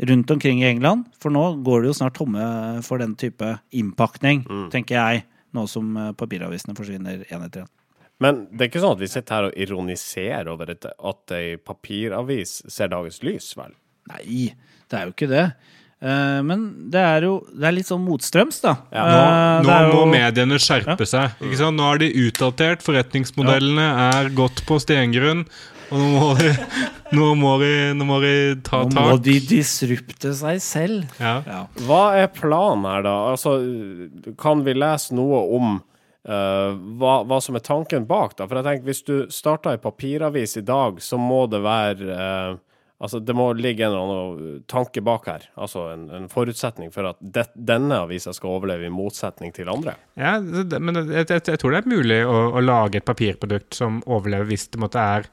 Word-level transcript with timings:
rundt 0.09 0.33
omkring 0.33 0.63
i 0.63 0.69
England. 0.71 1.07
For 1.21 1.33
nå 1.33 1.43
går 1.65 1.83
det 1.83 1.91
jo 1.91 1.99
snart 2.01 2.17
tomme 2.17 2.45
for 2.85 3.01
den 3.01 3.13
type 3.19 3.53
innpakning, 3.77 4.43
tenker 4.73 4.97
jeg. 4.97 5.27
Nå 5.51 5.65
som 5.67 5.89
eh, 5.99 6.13
papiravisene 6.15 6.71
forsvinner 6.77 7.25
én 7.27 7.41
etter 7.43 7.65
én. 7.65 7.71
Men 8.21 8.45
det 8.53 8.63
er 8.63 8.69
ikke 8.69 8.83
sånn 8.83 8.95
at 8.95 9.01
vi 9.01 9.09
sitter 9.11 9.35
her 9.35 9.47
og 9.49 9.57
ironiserer 9.65 10.49
over 10.51 10.71
at 10.71 11.33
ei 11.35 11.57
papiravis 11.57 12.61
ser 12.71 12.91
dagens 12.93 13.19
lys, 13.25 13.49
vel? 13.57 13.73
Nei, 14.11 14.51
det 14.87 14.97
er 14.97 15.09
jo 15.09 15.15
ikke 15.15 15.29
det. 15.31 15.45
Eh, 16.01 16.39
men 16.41 16.89
det 16.89 17.01
er 17.05 17.21
jo 17.27 17.35
det 17.53 17.67
er 17.69 17.75
litt 17.75 17.85
sånn 17.89 18.01
motstrøms, 18.05 18.61
da. 18.63 18.75
Ja, 18.91 19.03
Nå, 19.05 19.17
Eh, 19.21 19.65
nå 19.67 19.73
er 19.75 19.91
må 19.91 19.99
jo- 19.99 20.07
mediene 20.09 20.57
skjerpe 20.57 21.05
seg. 21.05 21.35
Ikke 21.41 21.57
sant? 21.59 21.77
Nå 21.77 21.93
er 21.93 21.97
de 22.01 22.09
utdatert, 22.27 22.81
forretningsmodellene 22.81 23.85
er 24.15 24.29
godt 24.33 24.63
på 24.65 24.79
stengrunn. 24.81 25.45
Og 25.91 25.99
nå 25.99 26.07
må 26.15 26.37
de, 26.39 26.49
nå 27.17 27.35
må 27.35 27.59
de, 27.59 27.71
nå 27.99 28.05
må 28.07 28.17
de 28.23 28.33
ta 28.63 28.83
Nå 28.87 28.95
må 28.95 29.21
de 29.21 29.37
disrupte 29.43 30.33
seg 30.33 30.61
selv. 30.63 31.05
Ja. 31.19 31.43
Ja. 31.45 31.61
Hva 31.85 32.15
er 32.17 32.27
planen 32.33 32.85
her, 32.87 33.03
da? 33.03 33.15
Altså, 33.35 33.55
kan 34.39 34.63
vi 34.65 34.73
lese 34.73 35.13
noe 35.13 35.45
om 35.59 35.81
Uh, 36.21 36.77
hva, 37.01 37.23
hva 37.25 37.39
som 37.41 37.55
er 37.57 37.63
tanken 37.65 38.03
bak, 38.05 38.35
da? 38.37 38.45
For 38.45 38.59
jeg 38.59 38.63
tenker, 38.67 38.85
hvis 38.85 38.99
du 39.07 39.25
starter 39.33 39.71
ei 39.71 39.79
papiravis 39.81 40.53
i 40.59 40.61
dag, 40.61 40.99
så 41.01 41.17
må 41.17 41.49
det 41.49 41.63
være 41.65 42.11
eh, 42.13 42.51
Altså, 43.01 43.17
det 43.25 43.33
må 43.33 43.47
ligge 43.57 43.81
en 43.87 43.95
eller 43.95 44.03
annen 44.05 44.59
tanke 44.69 45.01
bak 45.01 45.25
her. 45.25 45.47
Altså 45.57 45.87
en, 45.95 46.03
en 46.13 46.27
forutsetning 46.29 46.91
for 46.93 47.07
at 47.09 47.17
det, 47.19 47.47
denne 47.55 47.97
avisa 48.03 48.29
skal 48.37 48.51
overleve, 48.59 48.85
i 48.85 48.93
motsetning 48.93 49.49
til 49.57 49.71
andre. 49.73 49.95
Ja, 50.21 50.35
det, 50.39 50.77
men 50.77 50.99
jeg, 51.01 51.25
jeg, 51.31 51.41
jeg 51.49 51.61
tror 51.63 51.73
det 51.73 51.81
er 51.81 51.89
mulig 51.89 52.19
å, 52.29 52.35
å 52.53 52.61
lage 52.61 53.01
et 53.01 53.07
papirprodukt 53.09 53.73
som 53.79 54.03
overlever 54.05 54.51
hvis 54.51 54.67
det 54.75 54.83
måtte 54.83 55.01
er 55.17 55.25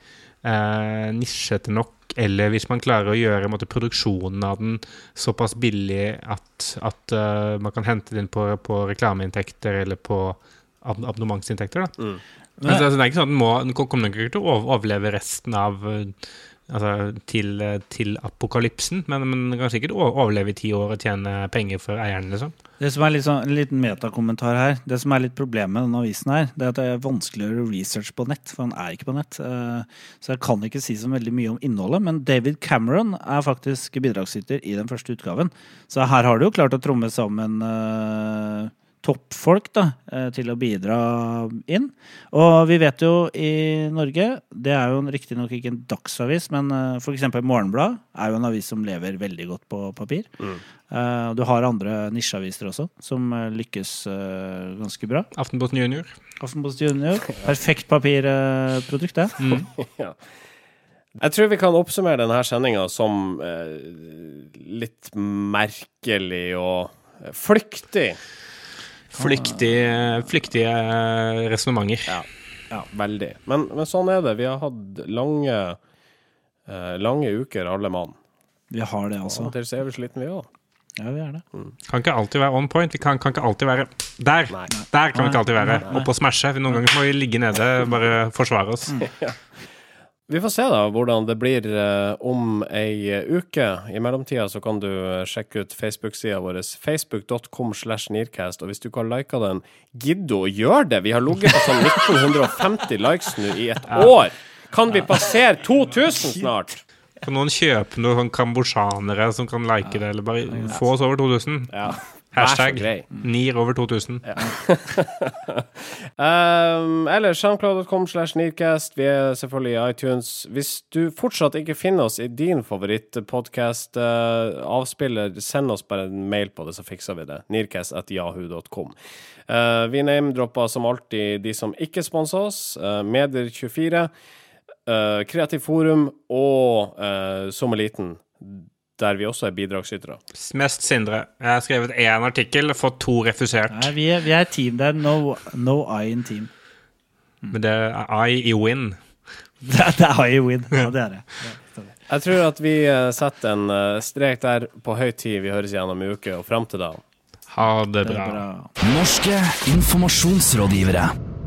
eh, 0.49 1.11
nisjete 1.13 1.75
nok, 1.77 1.95
eller 2.19 2.51
hvis 2.55 2.69
man 2.73 2.81
klarer 2.83 3.13
å 3.13 3.19
gjøre 3.19 3.51
måtte, 3.53 3.69
produksjonen 3.71 4.49
av 4.49 4.59
den 4.63 4.79
såpass 5.19 5.53
billig 5.61 6.15
at, 6.25 6.71
at 6.81 7.13
uh, 7.15 7.59
man 7.63 7.75
kan 7.77 7.85
hente 7.87 8.15
den 8.17 8.25
inn 8.25 8.33
på, 8.33 8.49
på 8.65 8.81
reklameinntekter 8.89 9.83
eller 9.85 10.01
på 10.01 10.23
ab 10.33 11.05
abonnementsinntekter. 11.05 11.85
Da. 11.85 12.05
Men- 12.09 12.21
Men, 12.59 12.73
altså, 12.75 12.97
det 12.97 13.05
er 13.05 13.11
ikke 13.13 13.21
sånn 13.21 13.29
at 13.29 13.31
den, 13.31 13.39
må, 13.39 13.49
den 13.63 13.75
kommer 13.77 14.09
nok 14.09 14.17
ikke 14.19 14.33
til 14.35 14.43
å 14.51 14.55
overleve 14.75 15.13
resten 15.15 15.55
av 15.55 15.77
eh, 15.87 16.09
Altså 16.69 17.15
til, 17.25 17.63
til 17.89 18.19
apokalypsen, 18.21 19.05
men, 19.09 19.23
men 19.31 19.59
kan 19.59 19.71
sikkert 19.73 19.95
overleve 19.97 20.53
i 20.53 20.57
ti 20.59 20.73
år 20.77 20.91
og 20.93 21.01
tjene 21.01 21.47
penger 21.55 21.81
for 21.81 21.97
eieren, 21.97 22.29
liksom. 22.29 22.51
Det 22.79 22.91
som 22.95 23.03
er 23.07 23.15
litt 23.15 23.25
sånn, 23.25 23.41
En 23.49 23.57
liten 23.57 23.81
metakommentar 23.83 24.55
her. 24.59 24.77
Det 24.87 24.99
som 25.03 25.15
er 25.17 25.25
litt 25.25 25.35
problemet 25.39 25.73
med 25.75 25.89
denne 25.89 26.03
avisen, 26.05 26.31
her, 26.31 26.51
det 26.55 26.67
er 26.67 26.75
at 26.75 26.79
det 26.79 26.85
er 26.93 27.01
vanskelig 27.03 27.47
å 27.47 27.49
gjøre 27.51 27.65
research 27.73 28.13
på 28.15 28.27
nett. 28.31 28.53
For 28.53 28.67
han 28.67 28.75
er 28.79 28.95
ikke 28.95 29.09
på 29.09 29.17
nett. 29.17 29.41
Eh, 29.41 30.05
Så 30.21 30.35
jeg 30.35 30.43
kan 30.45 30.63
ikke 30.69 30.83
si 30.85 30.95
så 31.01 31.11
veldig 31.11 31.33
mye 31.35 31.55
om 31.55 31.59
innholdet. 31.65 32.05
Men 32.05 32.21
David 32.29 32.61
Cameron 32.61 33.17
er 33.19 33.43
faktisk 33.43 33.97
bidragsyter 34.05 34.61
i 34.63 34.77
den 34.79 34.87
første 34.93 35.17
utgaven. 35.17 35.51
Så 35.91 36.05
her 36.07 36.29
har 36.29 36.39
du 36.39 36.47
jo 36.47 36.55
klart 36.55 36.77
å 36.77 36.83
tromme 36.85 37.11
sammen 37.11 37.59
eh, 37.65 38.69
toppfolk 39.05 39.71
da, 39.77 39.85
eh, 40.13 40.29
til 40.35 40.51
å 40.53 40.57
bidra 40.59 40.99
inn. 41.71 41.89
Og 42.37 42.57
vi 42.71 42.79
vet 42.83 43.05
jo 43.05 43.29
i 43.35 43.89
Norge, 43.95 44.29
det 44.51 44.75
er 44.75 44.95
jo 44.95 45.05
riktignok 45.15 45.53
ikke 45.55 45.73
en 45.73 45.83
dagsavis, 45.91 46.51
men 46.55 46.73
uh, 46.75 46.97
f.eks. 46.99 47.29
Morgenblad 47.39 47.99
er 48.19 48.33
jo 48.33 48.41
en 48.41 48.49
avis 48.49 48.69
som 48.71 48.85
lever 48.87 49.21
veldig 49.21 49.47
godt 49.53 49.65
på 49.71 49.85
papir. 49.97 50.27
Mm. 50.39 50.59
du 51.37 51.43
har 51.45 51.67
andre 51.69 52.09
nisjeaviser 52.15 52.71
også, 52.71 52.89
som 53.05 53.33
eh, 53.37 53.51
lykkes 53.53 53.93
eh, 54.09 54.75
ganske 54.81 55.11
bra. 55.11 55.25
Aftenposten 55.37 55.83
Junior. 55.83 56.09
Aftenposten 56.41 56.89
Junior, 56.89 57.21
perfekt 57.45 57.89
papirprodukt, 57.93 59.19
det. 59.21 59.29
Ja. 60.05 60.15
Jeg 61.19 61.35
tror 61.35 61.49
vi 61.51 61.59
kan 61.59 61.75
oppsummere 61.75 62.21
denne 62.21 62.43
sendinga 62.47 62.85
som 62.93 63.39
eh, 63.43 63.73
litt 64.83 65.11
merkelig 65.17 66.53
og 66.59 66.93
eh, 67.23 67.33
flyktig. 67.35 68.13
Flyktige, 69.19 70.23
flyktige 70.31 70.73
resonnementer. 71.51 72.05
Ja, 72.07 72.23
ja 72.71 72.83
veldig. 72.99 73.33
Men, 73.51 73.67
men 73.75 73.89
sånn 73.89 74.11
er 74.13 74.23
det. 74.25 74.37
Vi 74.39 74.47
har 74.49 74.61
hatt 74.63 75.03
lange, 75.11 75.57
eh, 76.69 76.95
lange 77.03 77.33
uker, 77.43 77.71
alle 77.71 77.91
mann. 77.93 78.15
Vi 78.69 78.85
har 78.85 79.11
det, 79.11 79.19
altså. 79.25 79.49
Og 79.49 79.55
til 79.55 79.67
er 79.79 79.89
vi 79.89 79.97
slitne, 79.97 80.25
vi 80.27 80.31
òg. 80.31 80.47
Ja, 80.99 81.13
vi 81.15 81.21
er 81.23 81.35
det. 81.37 81.43
Kan 81.87 82.03
ikke 82.03 82.15
alltid 82.21 82.43
være 82.43 82.59
on 82.59 82.67
point. 82.71 82.93
Vi 82.93 82.99
kan, 82.99 83.21
kan 83.23 83.31
ikke 83.31 83.45
alltid 83.47 83.69
være 83.69 83.85
der. 84.19 84.49
Nei. 84.51 84.65
Der 84.91 85.13
kan 85.15 85.23
vi 85.23 85.31
ikke 85.31 85.43
alltid 85.45 85.55
være. 85.55 85.77
Oppe 85.95 86.11
og 86.11 86.19
smashe. 86.19 86.51
Noen 86.59 86.81
ganger 86.81 86.97
må 86.97 87.05
vi 87.07 87.13
ligge 87.15 87.41
nede 87.43 87.69
bare 87.91 88.31
forsvare 88.35 88.75
oss. 88.75 88.89
Vi 90.31 90.41
får 90.45 90.51
se 90.53 90.65
da 90.69 90.81
hvordan 90.93 91.25
det 91.25 91.39
blir 91.41 91.65
eh, 91.73 92.15
om 92.21 92.61
ei 92.69 93.23
uke. 93.33 93.65
I 93.89 94.01
mellomtida 94.05 94.45
så 94.53 94.61
kan 94.61 94.77
du 94.83 94.89
eh, 94.91 95.23
sjekke 95.25 95.63
ut 95.65 95.73
Facebook-sida 95.73 96.43
vår, 96.45 96.59
facebook.com 96.83 97.73
slash 97.73 98.13
nearcast. 98.13 98.61
Og 98.61 98.69
hvis 98.69 98.83
du 98.83 98.91
ikke 98.91 99.01
har 99.07 99.09
lika 99.09 99.41
den, 99.41 99.63
gidd 99.97 100.29
å 100.37 100.43
gjøre 100.45 100.85
det! 100.91 101.01
Vi 101.07 101.15
har 101.17 101.25
ligget 101.25 101.57
på 101.57 101.63
sånn 101.65 101.81
1950 101.81 103.01
likes 103.07 103.33
nå 103.41 103.55
i 103.57 103.71
et 103.73 103.89
år! 104.05 104.37
Kan 104.77 104.93
vi 104.93 105.01
passere 105.01 105.57
2000 105.65 106.37
snart? 106.43 106.77
Kan 107.25 107.39
noen 107.39 107.49
kjøpe 107.49 108.05
noen 108.05 108.21
sånn 108.21 108.35
kambodsjanere 108.37 109.31
som 109.33 109.49
kan 109.49 109.65
like 109.65 109.97
det, 109.97 110.13
eller 110.13 110.29
bare 110.29 110.45
få 110.77 110.93
oss 110.93 111.09
over 111.09 111.17
2000? 111.25 111.71
Ja. 111.73 111.89
Hashtag. 112.39 113.05
NIR 113.11 113.59
over 113.59 113.75
2000. 113.75 114.23
Um, 116.19 117.07
eller 117.07 117.31
soundcloud.com 117.33 118.07
slash 118.11 118.35
nearcast. 118.37 118.97
Vi 118.99 119.05
er 119.07 119.35
selvfølgelig 119.39 119.73
i 119.73 119.91
iTunes. 119.91 120.47
Hvis 120.51 120.83
du 120.95 121.11
fortsatt 121.15 121.55
ikke 121.61 121.75
finner 121.79 122.05
oss 122.09 122.19
i 122.19 122.27
din 122.27 122.65
favorittpodkast-avspiller, 122.67 125.39
send 125.41 125.71
oss 125.71 125.83
bare 125.87 126.05
en 126.09 126.31
mail 126.31 126.49
på 126.51 126.65
det, 126.67 126.75
så 126.75 126.83
fikser 126.83 127.15
vi 127.21 127.25
det. 127.29 127.39
nearcast.yahoo.com. 127.55 128.89
Uh, 129.49 129.87
vi 129.93 130.03
name-dropper 130.03 130.67
som 130.67 130.87
alltid 130.91 131.41
de 131.47 131.55
som 131.55 131.75
ikke 131.79 132.03
sponser 132.03 132.39
oss. 132.51 132.77
Uh, 132.81 133.03
Medier24, 133.07 134.09
uh, 134.91 135.23
Kreativ 135.31 135.61
Forum 135.65 136.11
og 136.29 136.99
uh, 136.99 137.51
Sommerliten. 137.55 138.17
Der 139.01 139.15
vi 139.19 139.27
også 139.29 139.47
er 139.49 139.55
bidragsytere. 139.57 140.17
Mest 140.59 140.83
Sindre. 140.87 141.25
Jeg 141.41 141.49
har 141.53 141.61
skrevet 141.65 141.93
én 141.97 142.25
artikkel, 142.27 142.75
fått 142.75 142.99
to 143.05 143.21
refusert. 143.27 143.73
Nei, 143.83 143.93
vi 143.97 144.07
er, 144.15 144.21
vi 144.25 144.35
er 144.35 144.45
team. 144.51 144.77
Det 144.81 144.87
er 144.91 144.99
no, 144.99 145.37
no 145.55 145.77
I 146.01 146.11
in 146.13 146.25
team. 146.27 146.49
Men 147.41 147.63
det 147.63 147.71
er 147.71 148.27
I 148.27 148.41
i 148.51 148.55
win. 148.59 148.91
Det 149.61 149.81
er, 149.83 149.91
det 149.99 150.07
er 150.07 150.25
I 150.37 150.39
win. 150.41 150.65
Ja, 150.71 150.85
det 150.95 151.01
er 151.03 151.09
det. 151.17 151.23
det, 151.75 151.83
er 151.83 151.87
det. 151.87 151.95
Jeg 152.11 152.23
tror 152.23 152.45
at 152.47 152.61
vi 152.63 152.75
eh, 152.87 153.09
setter 153.15 153.53
en 153.57 153.71
eh, 153.75 153.97
strek 154.07 154.41
der 154.45 154.69
på 154.87 154.95
høy 154.99 155.11
tid. 155.19 155.41
Vi 155.43 155.51
høres 155.51 155.75
igjen 155.75 155.91
om 155.91 156.03
en 156.07 156.15
uke, 156.15 156.37
og 156.39 156.47
fram 156.47 156.67
til 156.71 156.79
da 156.83 156.93
Ha 157.57 157.85
det 157.91 158.05
Det 158.07 158.15
bra. 158.15 158.29
bra. 158.31 158.47
Norske 158.95 159.35
informasjonsrådgivere. 159.75 161.38